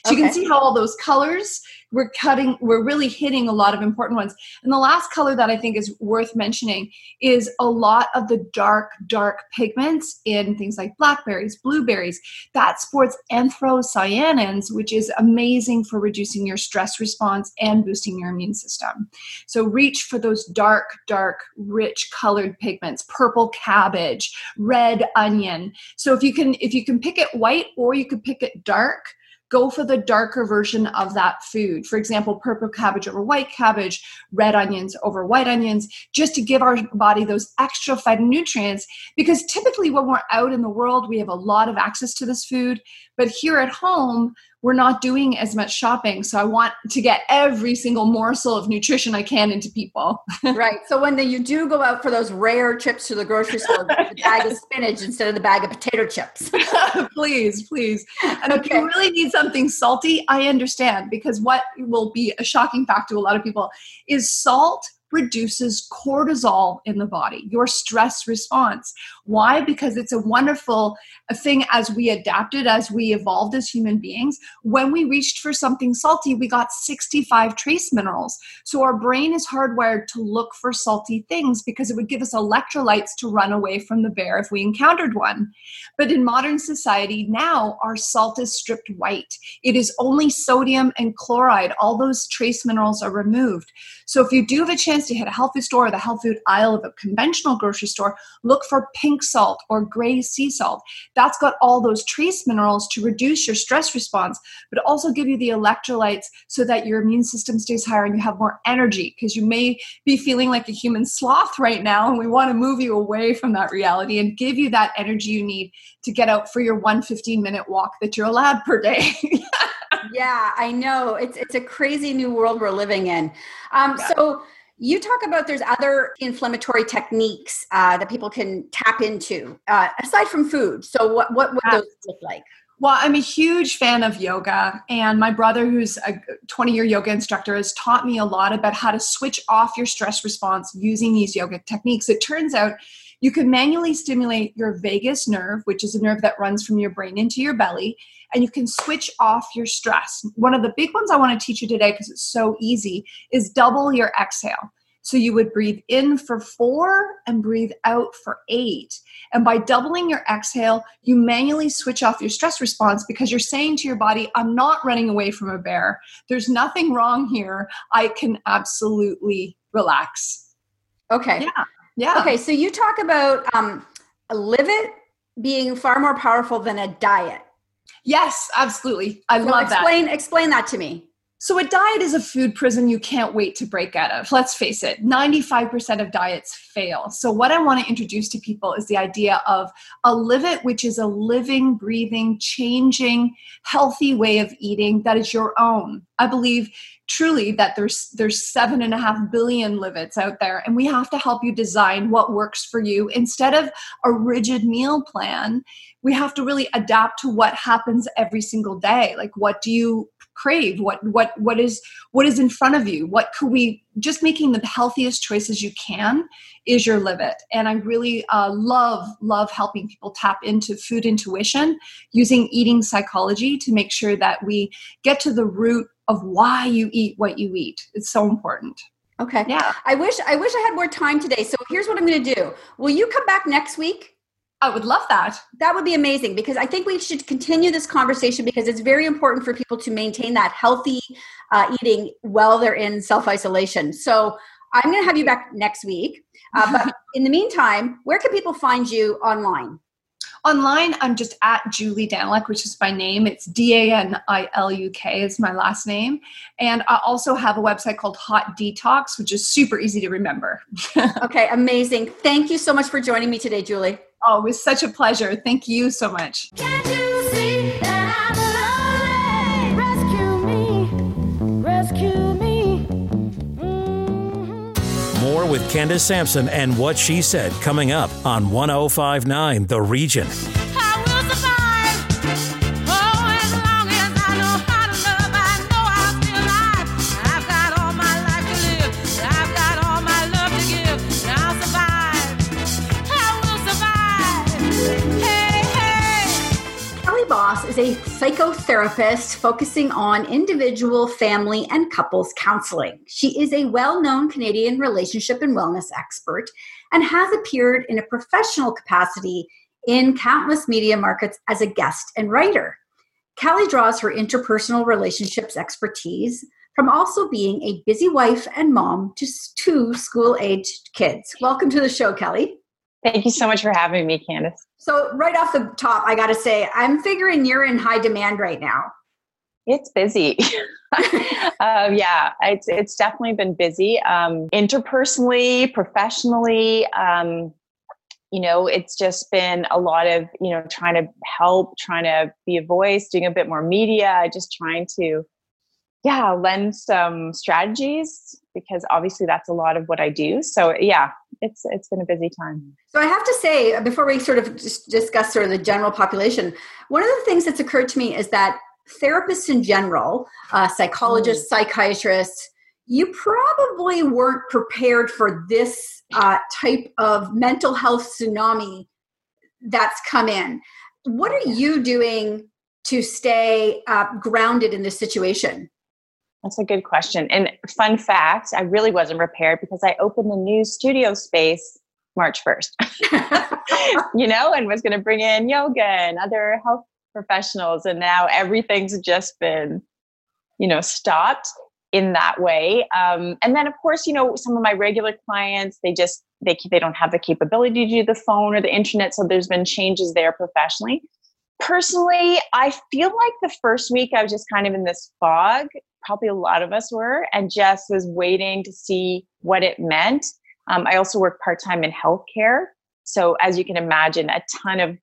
[0.06, 0.16] So okay.
[0.16, 1.60] you can see how all those colors
[1.96, 4.34] we're cutting we're really hitting a lot of important ones.
[4.62, 6.92] And the last color that i think is worth mentioning
[7.22, 12.20] is a lot of the dark dark pigments in things like blackberries blueberries.
[12.52, 18.52] That sports anthocyanins which is amazing for reducing your stress response and boosting your immune
[18.54, 19.08] system.
[19.46, 25.72] So reach for those dark dark rich colored pigments purple cabbage red onion.
[25.96, 28.64] So if you can if you can pick it white or you could pick it
[28.64, 29.15] dark
[29.50, 31.86] go for the darker version of that food.
[31.86, 36.62] For example, purple cabbage over white cabbage, red onions over white onions, just to give
[36.62, 38.82] our body those extra phytonutrients.
[39.16, 42.26] Because typically, when we're out in the world, we have a lot of access to
[42.26, 42.80] this food.
[43.16, 44.34] But here at home,
[44.66, 46.24] we're not doing as much shopping.
[46.24, 50.24] So I want to get every single morsel of nutrition I can into people.
[50.42, 50.80] right.
[50.88, 53.84] So when the, you do go out for those rare trips to the grocery store,
[53.84, 56.50] the bag of spinach instead of the bag of potato chips.
[57.14, 58.04] please, please.
[58.24, 58.62] And okay.
[58.62, 63.10] if you really need something salty, I understand because what will be a shocking fact
[63.10, 63.70] to a lot of people
[64.08, 68.92] is salt reduces cortisol in the body, your stress response.
[69.26, 69.60] Why?
[69.60, 70.96] Because it's a wonderful
[71.34, 74.38] thing as we adapted, as we evolved as human beings.
[74.62, 78.38] When we reached for something salty, we got 65 trace minerals.
[78.64, 82.34] So our brain is hardwired to look for salty things because it would give us
[82.34, 85.52] electrolytes to run away from the bear if we encountered one.
[85.98, 89.34] But in modern society, now our salt is stripped white.
[89.64, 91.72] It is only sodium and chloride.
[91.80, 93.72] All those trace minerals are removed.
[94.06, 95.98] So if you do have a chance to hit a health food store or the
[95.98, 100.20] health food aisle of a conventional grocery store, look for pink pink salt or gray
[100.20, 100.82] sea salt.
[101.14, 104.38] That's got all those trace minerals to reduce your stress response,
[104.70, 108.22] but also give you the electrolytes so that your immune system stays higher and you
[108.22, 112.18] have more energy because you may be feeling like a human sloth right now and
[112.18, 115.42] we want to move you away from that reality and give you that energy you
[115.42, 115.72] need
[116.04, 119.12] to get out for your one 15 minute walk that you're allowed per day.
[120.12, 121.14] yeah, I know.
[121.14, 123.32] It's it's a crazy new world we're living in.
[123.72, 124.08] Um, yeah.
[124.14, 124.42] So
[124.78, 130.28] you talk about there's other inflammatory techniques uh, that people can tap into uh, aside
[130.28, 130.84] from food.
[130.84, 132.42] So what what would those look like?
[132.78, 137.10] Well, I'm a huge fan of yoga, and my brother, who's a 20 year yoga
[137.10, 141.14] instructor, has taught me a lot about how to switch off your stress response using
[141.14, 142.10] these yoga techniques.
[142.10, 142.74] It turns out
[143.20, 146.90] you can manually stimulate your vagus nerve, which is a nerve that runs from your
[146.90, 147.96] brain into your belly,
[148.34, 150.24] and you can switch off your stress.
[150.34, 153.04] One of the big ones I want to teach you today, because it's so easy,
[153.32, 154.72] is double your exhale.
[155.02, 158.98] So you would breathe in for four and breathe out for eight.
[159.32, 163.76] And by doubling your exhale, you manually switch off your stress response because you're saying
[163.76, 166.00] to your body, I'm not running away from a bear.
[166.28, 167.68] There's nothing wrong here.
[167.92, 170.54] I can absolutely relax.
[171.12, 171.42] Okay.
[171.42, 171.64] Yeah.
[171.96, 172.20] Yeah.
[172.20, 172.36] Okay.
[172.36, 173.86] So you talk about um,
[174.30, 174.92] a live it
[175.40, 177.42] being far more powerful than a diet.
[178.04, 179.22] Yes, absolutely.
[179.28, 180.14] I so love explain, that.
[180.14, 181.08] Explain that to me.
[181.38, 184.32] So, a diet is a food prison you can't wait to break out of.
[184.32, 187.10] Let's face it, 95% of diets fail.
[187.10, 189.70] So, what I want to introduce to people is the idea of
[190.02, 195.34] a live it, which is a living, breathing, changing, healthy way of eating that is
[195.34, 196.06] your own.
[196.18, 196.70] I believe
[197.08, 201.08] truly that there's there's seven and a half billion livets out there and we have
[201.10, 203.08] to help you design what works for you.
[203.08, 203.70] Instead of
[204.04, 205.62] a rigid meal plan
[206.02, 209.14] we have to really adapt to what happens every single day.
[209.16, 210.80] Like what do you crave?
[210.80, 211.80] What what what is
[212.12, 213.06] what is in front of you?
[213.06, 216.28] What could we just making the healthiest choices you can
[216.66, 221.78] is your livet and i really uh, love love helping people tap into food intuition
[222.12, 224.70] using eating psychology to make sure that we
[225.02, 228.80] get to the root of why you eat what you eat it's so important
[229.20, 232.06] okay yeah i wish i wish i had more time today so here's what i'm
[232.06, 234.16] going to do will you come back next week
[234.62, 235.38] I would love that.
[235.60, 239.04] That would be amazing because I think we should continue this conversation because it's very
[239.04, 241.00] important for people to maintain that healthy
[241.52, 243.92] uh, eating while they're in self isolation.
[243.92, 244.36] So
[244.72, 246.24] I'm going to have you back next week.
[246.54, 249.78] Uh, but in the meantime, where can people find you online?
[250.46, 253.26] Online, I'm just at Julie Daniluk, which is my name.
[253.26, 256.20] It's D A N I L U K is my last name.
[256.60, 260.62] And I also have a website called Hot Detox, which is super easy to remember.
[261.22, 262.06] okay, amazing.
[262.22, 263.98] Thank you so much for joining me today, Julie.
[264.24, 265.34] Oh, it was such a pleasure.
[265.34, 266.52] Thank you so much.
[275.46, 280.26] More with Candace Sampson and what she said coming up on 1059 The Region.
[297.78, 302.98] Is a psychotherapist focusing on individual, family, and couples counseling.
[303.06, 306.44] She is a well known Canadian relationship and wellness expert
[306.92, 309.46] and has appeared in a professional capacity
[309.86, 312.78] in countless media markets as a guest and writer.
[313.36, 319.26] Kelly draws her interpersonal relationships expertise from also being a busy wife and mom to
[319.56, 321.34] two school aged kids.
[321.40, 322.58] Welcome to the show, Kelly.
[323.06, 324.66] Thank you so much for having me, Candace.
[324.78, 328.40] So, right off the top, I got to say, I'm figuring you're in high demand
[328.40, 328.82] right now.
[329.64, 330.36] It's busy.
[331.60, 334.00] uh, yeah, it's it's definitely been busy.
[334.02, 337.54] Um, interpersonally, professionally, um,
[338.32, 342.32] you know, it's just been a lot of you know trying to help, trying to
[342.44, 345.24] be a voice, doing a bit more media, just trying to,
[346.02, 350.42] yeah, lend some strategies because obviously that's a lot of what I do.
[350.42, 352.76] So yeah, it's it's been a busy time.
[352.88, 355.58] So I have to say uh, before we sort of just discuss sort of the
[355.58, 356.54] general population,
[356.88, 358.58] one of the things that's occurred to me is that
[359.02, 361.48] therapists in general, uh, psychologists, mm.
[361.48, 362.50] psychiatrists,
[362.86, 368.86] you probably weren't prepared for this uh, type of mental health tsunami
[369.60, 370.60] that's come in.
[371.04, 372.48] What are you doing
[372.84, 375.68] to stay uh, grounded in this situation?
[376.42, 377.28] That's a good question.
[377.30, 381.78] And fun fact, I really wasn't prepared because I opened the new studio space
[382.16, 382.70] March 1st,
[384.14, 387.84] you know, and was going to bring in yoga and other health professionals.
[387.84, 389.82] And now everything's just been,
[390.58, 391.48] you know, stopped
[391.92, 392.86] in that way.
[392.96, 396.56] Um, and then, of course, you know, some of my regular clients, they just, they
[396.70, 399.14] they don't have the capability to do the phone or the internet.
[399.14, 401.02] So there's been changes there professionally.
[401.58, 405.68] Personally, I feel like the first week I was just kind of in this fog.
[406.04, 410.24] Probably a lot of us were, and just was waiting to see what it meant.
[410.68, 412.66] Um, I also work part time in healthcare,
[413.04, 414.98] so as you can imagine, a ton of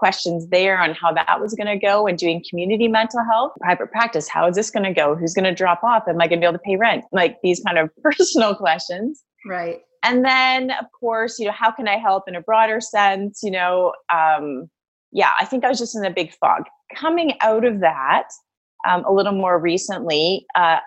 [0.00, 3.90] questions there on how that was going to go and doing community mental health, private
[3.90, 4.28] practice.
[4.28, 5.14] How is this going to go?
[5.14, 6.04] Who's going to drop off?
[6.08, 7.04] Am I going to be able to pay rent?
[7.12, 9.22] Like these kind of personal questions.
[9.46, 9.80] Right.
[10.02, 13.40] And then, of course, you know, how can I help in a broader sense?
[13.42, 14.70] You know, um,
[15.12, 16.62] yeah, I think I was just in a big fog.
[16.96, 18.28] Coming out of that,
[18.88, 20.78] um, a little more recently, uh,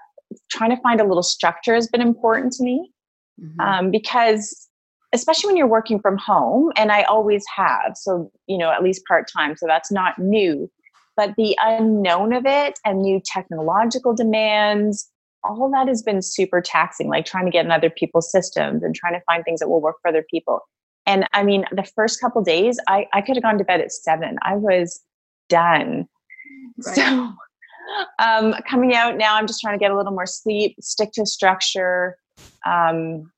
[0.50, 2.92] trying to find a little structure has been important to me
[3.40, 3.60] mm-hmm.
[3.60, 4.70] um, because
[5.14, 9.04] especially when you're working from home and i always have so you know at least
[9.08, 10.70] part-time so that's not new
[11.16, 15.10] but the unknown of it and new technological demands
[15.44, 18.96] all that has been super taxing like trying to get in other people's systems and
[18.96, 20.60] trying to find things that will work for other people
[21.06, 23.92] and i mean the first couple days i, I could have gone to bed at
[23.92, 25.02] seven i was
[25.50, 26.08] done
[26.86, 26.96] right.
[26.96, 27.34] so
[28.20, 31.26] um, coming out now i'm just trying to get a little more sleep stick to
[31.26, 32.18] structure
[32.66, 33.32] um,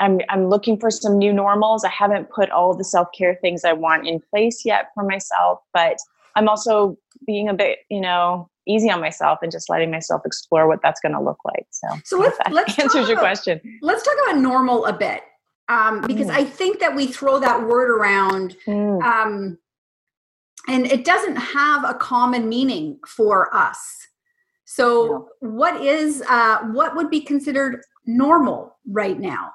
[0.00, 1.84] I'm I'm looking for some new normals.
[1.84, 5.96] I haven't put all the self-care things I want in place yet for myself, but
[6.34, 6.96] I'm also
[7.26, 11.00] being a bit, you know, easy on myself and just letting myself explore what that's
[11.00, 11.66] going to look like.
[11.70, 13.60] So, so let's, let's answers your about, question.
[13.82, 15.22] Let's talk about normal a bit,
[15.68, 16.34] um, because mm.
[16.34, 19.02] I think that we throw that word around, mm.
[19.02, 19.58] um,
[20.68, 23.78] and it doesn't have a common meaning for us.
[24.64, 25.48] So, yeah.
[25.48, 29.50] what is uh, what would be considered normal right now?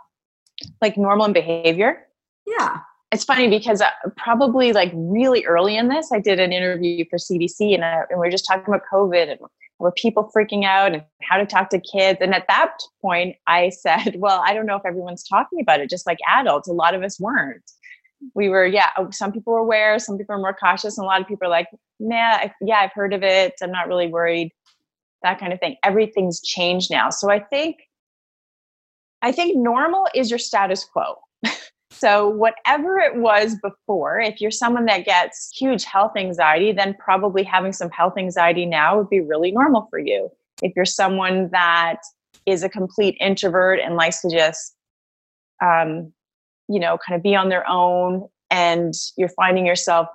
[0.81, 2.05] like normal in behavior.
[2.45, 2.79] Yeah.
[3.11, 7.17] It's funny because uh, probably like really early in this, I did an interview for
[7.17, 9.39] CBC and, uh, and we are just talking about COVID and
[9.79, 12.19] were people freaking out and how to talk to kids.
[12.21, 15.89] And at that point, I said, well, I don't know if everyone's talking about it,
[15.89, 16.67] just like adults.
[16.67, 17.63] A lot of us weren't.
[18.33, 21.07] We were, yeah, oh, some people were aware, some people are more cautious, and a
[21.07, 21.67] lot of people are like,
[21.99, 23.53] nah, yeah, I've heard of it.
[23.61, 24.51] I'm not really worried,
[25.23, 25.75] that kind of thing.
[25.83, 27.09] Everything's changed now.
[27.09, 27.77] So I think
[29.21, 31.15] I think normal is your status quo.
[31.91, 37.43] so, whatever it was before, if you're someone that gets huge health anxiety, then probably
[37.43, 40.29] having some health anxiety now would be really normal for you.
[40.61, 41.97] If you're someone that
[42.45, 44.75] is a complete introvert and likes to just,
[45.63, 46.13] um,
[46.67, 50.07] you know, kind of be on their own and you're finding yourself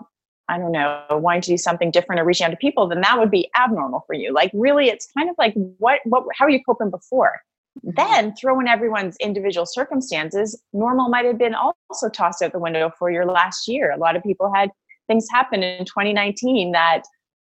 [0.49, 3.19] I don't know, wanting to do something different or reaching out to people, then that
[3.19, 4.35] would be abnormal for you.
[4.35, 7.41] Like really, it's kind of like what what how are you coping before?
[7.79, 7.91] Mm-hmm.
[7.97, 10.61] Then throw in everyone's individual circumstances.
[10.73, 13.93] Normal might have been also tossed out the window for your last year.
[13.93, 14.71] A lot of people had
[15.07, 17.03] things happen in 2019 that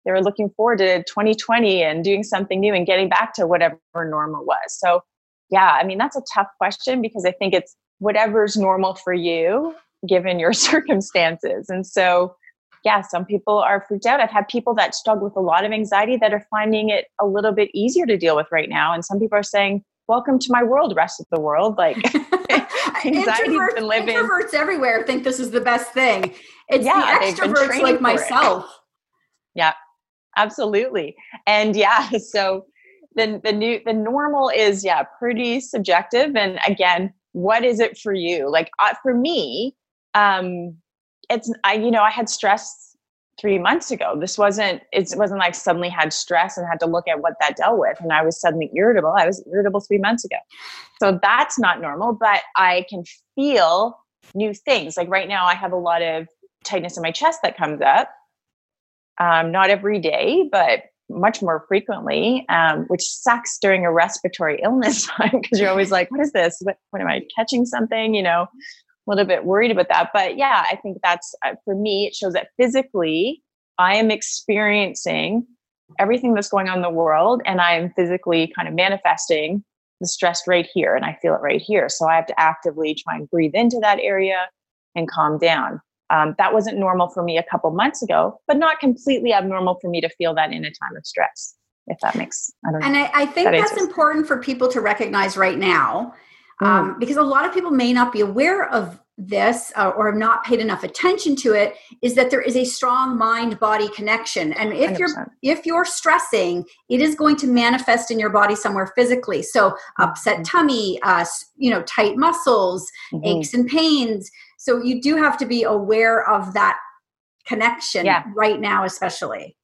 [0.06, 3.80] they were looking forward to 2020 and doing something new and getting back to whatever
[3.95, 4.58] normal was.
[4.68, 5.01] So,
[5.49, 9.74] yeah, I mean, that's a tough question because I think it's whatever's normal for you
[10.08, 11.70] given your circumstances.
[11.70, 12.36] And so,
[12.84, 14.20] yeah, some people are freaked out.
[14.20, 17.26] I've had people that struggle with a lot of anxiety that are finding it a
[17.26, 18.93] little bit easier to deal with right now.
[18.93, 21.78] And some people are saying, welcome to my world, rest of the world.
[21.78, 21.95] Like
[23.06, 24.18] anxiety's been living.
[24.18, 26.34] Introverts everywhere think this is the best thing.
[26.68, 28.66] It's yeah, the extroverts like myself.
[29.56, 29.74] yeah,
[30.36, 31.16] absolutely.
[31.47, 32.66] And yeah, so
[33.16, 36.36] the the new the normal is yeah pretty subjective.
[36.36, 38.50] And again, what is it for you?
[38.50, 39.76] Like uh, for me,
[40.14, 40.76] um,
[41.30, 42.94] it's I you know I had stress
[43.40, 44.16] three months ago.
[44.20, 47.58] This wasn't, it wasn't like suddenly had stress and had to look at what that
[47.58, 48.00] dealt with.
[48.00, 49.14] And I was suddenly irritable.
[49.18, 50.38] I was irritable three months ago.
[51.00, 53.04] So that's not normal, but I can
[53.36, 53.98] feel
[54.36, 54.98] new things.
[54.98, 56.28] Like right now, I have a lot of
[56.64, 58.10] tightness in my chest that comes up.
[59.20, 60.84] Um, not every day, but
[61.20, 66.11] much more frequently, um, which sucks during a respiratory illness time because you're always like,
[66.11, 66.57] what is this?
[66.61, 68.14] What, what am I catching something?
[68.14, 70.09] You know, a little bit worried about that.
[70.14, 73.41] But yeah, I think that's uh, for me, it shows that physically
[73.78, 75.45] I am experiencing
[75.99, 79.64] everything that's going on in the world and I am physically kind of manifesting
[79.99, 81.88] the stress right here and I feel it right here.
[81.89, 84.47] So I have to actively try and breathe into that area
[84.95, 85.82] and calm down.
[86.14, 89.89] Um, that wasn't normal for me a couple months ago, but not completely abnormal for
[89.89, 91.55] me to feel that in a time of stress.
[91.88, 92.88] If that makes, I don't know.
[92.88, 96.14] And I, I think that that's important for people to recognize right now
[96.61, 96.68] Mm.
[96.68, 100.16] um, because a lot of people may not be aware of this uh, or have
[100.16, 104.53] not paid enough attention to it is that there is a strong mind body connection
[104.53, 108.55] and if you are if you're stressing it is going to manifest in your body
[108.55, 110.43] somewhere physically so upset mm-hmm.
[110.43, 111.24] tummy uh,
[111.55, 113.24] you know tight muscles mm-hmm.
[113.24, 114.32] aches and pains
[114.64, 116.80] so you do have to be aware of that
[117.45, 118.24] connection yeah.
[118.34, 119.57] right now especially.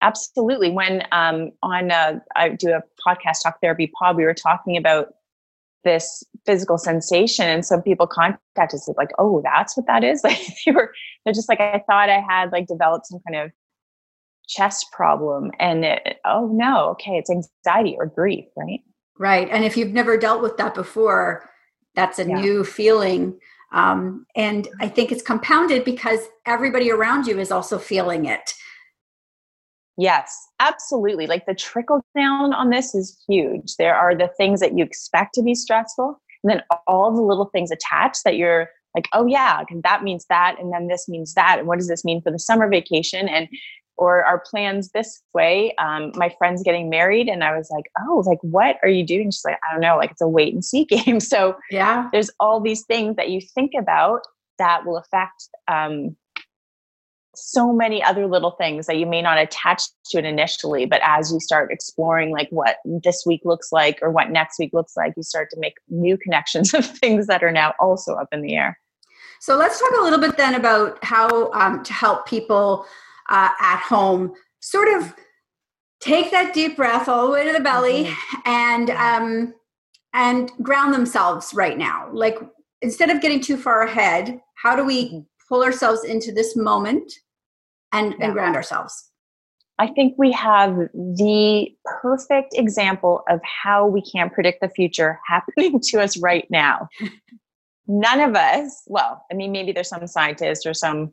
[0.00, 0.68] Absolutely.
[0.68, 5.14] When um, on uh, i do a podcast talk therapy pod we were talking about
[5.84, 10.22] this physical sensation and some people contact us like oh that's what that is?
[10.24, 10.92] Like they were
[11.24, 13.52] they're just like i thought i had like developed some kind of
[14.48, 18.80] chest problem and it, oh no okay it's anxiety or grief right?
[19.20, 21.48] Right and if you've never dealt with that before
[21.94, 22.40] that's a yeah.
[22.40, 23.38] new feeling
[23.72, 28.54] um, and i think it's compounded because everybody around you is also feeling it
[29.98, 31.26] Yes, absolutely.
[31.26, 33.76] Like the trickle down on this is huge.
[33.76, 37.46] There are the things that you expect to be stressful, and then all the little
[37.46, 41.58] things attached that you're like, oh yeah, that means that, and then this means that,
[41.58, 43.28] and what does this mean for the summer vacation?
[43.28, 43.48] And
[44.02, 45.74] or our plans this way.
[45.76, 49.30] Um, my friend's getting married, and I was like, oh, like what are you doing?
[49.30, 51.20] She's like, I don't know, like it's a wait and see game.
[51.20, 54.22] So yeah, there's all these things that you think about
[54.58, 56.16] that will affect um,
[57.34, 61.32] so many other little things that you may not attach to it initially but as
[61.32, 65.14] you start exploring like what this week looks like or what next week looks like
[65.16, 68.54] you start to make new connections of things that are now also up in the
[68.54, 68.78] air
[69.40, 72.86] so let's talk a little bit then about how um, to help people
[73.28, 75.14] uh, at home sort of
[76.00, 78.40] take that deep breath all the way to the belly mm-hmm.
[78.46, 79.54] and um,
[80.14, 82.38] and ground themselves right now like
[82.82, 87.12] instead of getting too far ahead how do we pull ourselves into this moment
[87.92, 88.26] and, yeah.
[88.26, 89.10] and ground ourselves?
[89.78, 95.80] I think we have the perfect example of how we can't predict the future happening
[95.88, 96.88] to us right now.
[97.86, 101.12] None of us, well, I mean, maybe there's some scientist or some,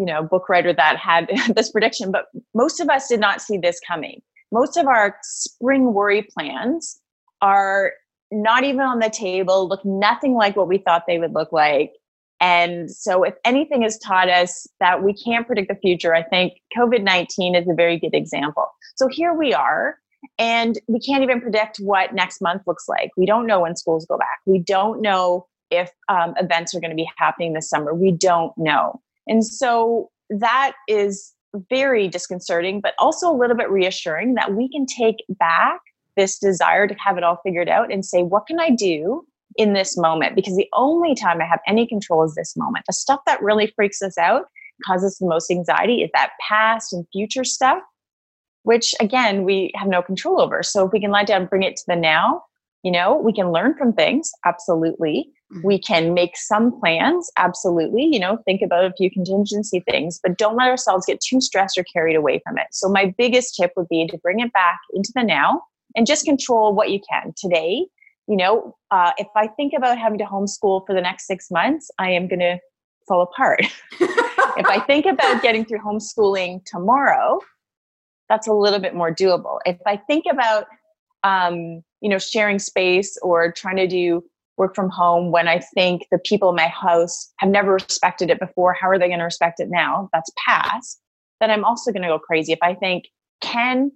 [0.00, 3.58] you know, book writer that had this prediction, but most of us did not see
[3.58, 4.22] this coming.
[4.50, 6.98] Most of our spring worry plans
[7.42, 7.92] are
[8.32, 11.92] not even on the table, look nothing like what we thought they would look like.
[12.40, 16.54] And so, if anything has taught us that we can't predict the future, I think
[16.76, 18.64] COVID 19 is a very good example.
[18.96, 19.96] So, here we are,
[20.38, 23.10] and we can't even predict what next month looks like.
[23.18, 24.40] We don't know when schools go back.
[24.46, 27.92] We don't know if um, events are going to be happening this summer.
[27.92, 29.00] We don't know.
[29.26, 31.32] And so, that is
[31.68, 35.80] very disconcerting, but also a little bit reassuring that we can take back
[36.16, 39.72] this desire to have it all figured out and say, what can I do in
[39.72, 42.84] this moment because the only time I have any control is this moment.
[42.86, 44.44] The stuff that really freaks us out,
[44.86, 47.82] causes the most anxiety, is that past and future stuff,
[48.62, 50.62] which again, we have no control over.
[50.62, 52.42] So if we can lie down bring it to the now,
[52.82, 55.30] you know, we can learn from things, absolutely.
[55.52, 55.66] Mm-hmm.
[55.66, 58.04] We can make some plans, absolutely.
[58.04, 61.76] You know, think about a few contingency things, but don't let ourselves get too stressed
[61.76, 62.66] or carried away from it.
[62.72, 65.62] So, my biggest tip would be to bring it back into the now
[65.96, 67.86] and just control what you can today
[68.30, 71.90] you know, uh, if I think about having to homeschool for the next six months,
[71.98, 72.60] I am going to
[73.08, 73.66] fall apart.
[74.00, 77.40] if I think about getting through homeschooling tomorrow,
[78.28, 79.58] that's a little bit more doable.
[79.66, 80.66] If I think about,
[81.24, 84.22] um, you know, sharing space or trying to do
[84.60, 88.38] work from home when I think the people in my house have never respected it
[88.38, 90.10] before, how are they going to respect it now?
[90.12, 91.00] That's past.
[91.40, 92.52] Then I'm also going to go crazy.
[92.52, 93.04] If I think,
[93.40, 93.90] can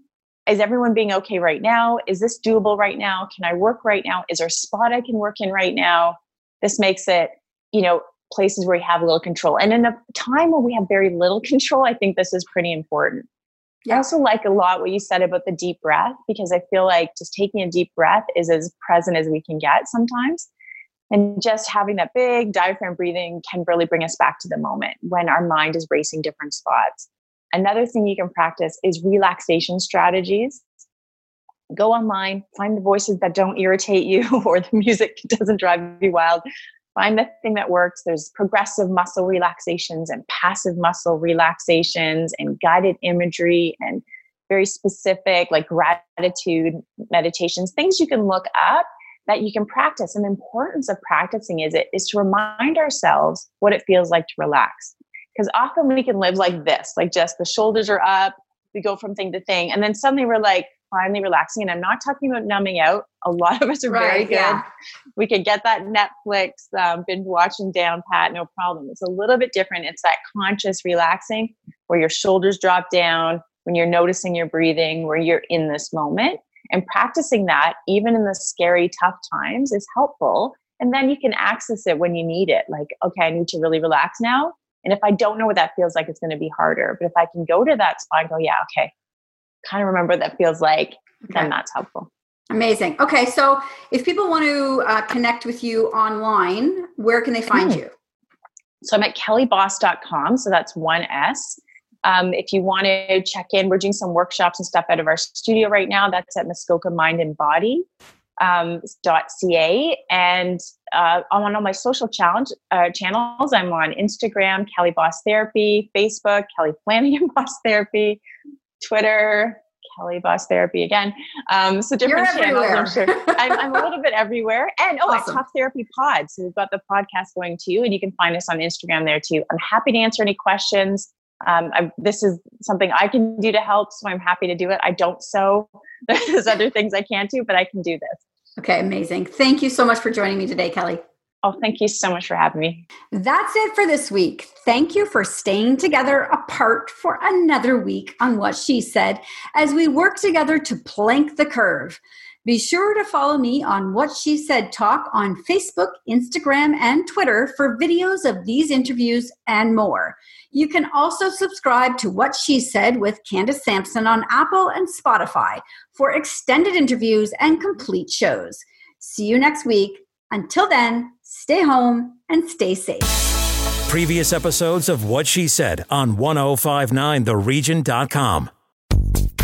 [0.46, 1.98] is everyone being okay right now?
[2.06, 3.28] Is this doable right now?
[3.34, 4.24] Can I work right now?
[4.28, 6.16] Is there a spot I can work in right now?
[6.62, 7.30] This makes it,
[7.72, 8.02] you know,
[8.32, 9.58] places where you have a little control.
[9.58, 12.72] And in a time where we have very little control, I think this is pretty
[12.72, 13.26] important.
[13.90, 16.86] I also like a lot what you said about the deep breath because I feel
[16.86, 20.48] like just taking a deep breath is as present as we can get sometimes.
[21.14, 24.96] And just having that big diaphragm breathing can really bring us back to the moment
[25.00, 27.08] when our mind is racing different spots.
[27.52, 30.60] Another thing you can practice is relaxation strategies.
[31.72, 36.10] Go online, find the voices that don't irritate you or the music doesn't drive you
[36.10, 36.42] wild.
[36.96, 38.02] Find the thing that works.
[38.04, 44.02] There's progressive muscle relaxations and passive muscle relaxations and guided imagery and
[44.48, 46.74] very specific, like gratitude
[47.12, 48.86] meditations, things you can look up
[49.26, 50.14] that you can practice.
[50.14, 54.26] And the importance of practicing is it is to remind ourselves what it feels like
[54.28, 54.94] to relax.
[55.34, 58.36] Because often we can live like this, like just the shoulders are up,
[58.74, 61.62] we go from thing to thing, and then suddenly we're like finally relaxing.
[61.62, 63.06] And I'm not talking about numbing out.
[63.24, 64.34] A lot of us are right, very good.
[64.34, 64.62] Yeah.
[65.16, 68.88] We could get that Netflix um, binge watching down pat, no problem.
[68.90, 69.86] It's a little bit different.
[69.86, 71.54] It's that conscious relaxing
[71.88, 76.38] where your shoulders drop down, when you're noticing your breathing, where you're in this moment.
[76.70, 80.54] And practicing that, even in the scary, tough times, is helpful.
[80.80, 82.64] And then you can access it when you need it.
[82.68, 84.52] Like, okay, I need to really relax now.
[84.84, 86.96] And if I don't know what that feels like, it's going to be harder.
[87.00, 88.92] But if I can go to that spot and go, yeah, okay,
[89.68, 91.34] kind of remember what that feels like, okay.
[91.34, 92.10] then that's helpful.
[92.50, 92.96] Amazing.
[93.00, 93.60] Okay, so
[93.90, 97.78] if people want to uh, connect with you online, where can they find mm.
[97.78, 97.90] you?
[98.82, 100.36] So I'm at kellybos.com.
[100.36, 101.58] So that's one S.
[102.04, 105.06] Um, if you want to check in, we're doing some workshops and stuff out of
[105.06, 106.10] our studio right now.
[106.10, 107.82] That's at Muskoka Mind and Body.
[108.40, 110.60] um, .ca and
[110.92, 113.52] uh, I'm on all my social challenge uh, channels.
[113.52, 118.20] I'm on Instagram, Kelly Bos Therapy, Facebook, Kelly Flanagan Bos Therapy,
[118.86, 119.60] Twitter,
[119.96, 121.14] Kelly Bos Therapy again.
[121.50, 122.66] Um, so different channels.
[122.68, 123.06] I'm sure
[123.38, 124.72] I'm, I'm a little bit everywhere.
[124.80, 125.36] And oh, Awesome.
[125.36, 126.30] I Talk Therapy Pod.
[126.30, 129.20] So we've got the podcast going too, and you can find us on Instagram there
[129.20, 129.44] too.
[129.50, 131.12] I'm happy to answer any questions.
[131.46, 134.70] Um, I, this is something I can do to help, so I'm happy to do
[134.70, 134.80] it.
[134.82, 135.68] I don't sew.
[136.08, 138.26] There's other things I can't do, but I can do this.
[138.58, 139.26] Okay, amazing.
[139.26, 140.98] Thank you so much for joining me today, Kelly.
[141.42, 142.86] Oh, thank you so much for having me.
[143.12, 144.48] That's it for this week.
[144.64, 149.20] Thank you for staying together apart for another week on What She Said
[149.54, 152.00] as we work together to plank the curve.
[152.46, 157.50] Be sure to follow me on What She Said Talk on Facebook, Instagram, and Twitter
[157.56, 160.14] for videos of these interviews and more.
[160.50, 165.62] You can also subscribe to What She Said with Candace Sampson on Apple and Spotify
[165.94, 168.62] for extended interviews and complete shows.
[168.98, 170.00] See you next week.
[170.30, 173.00] Until then, stay home and stay safe.
[173.88, 178.50] Previous episodes of What She Said on 1059theregion.com.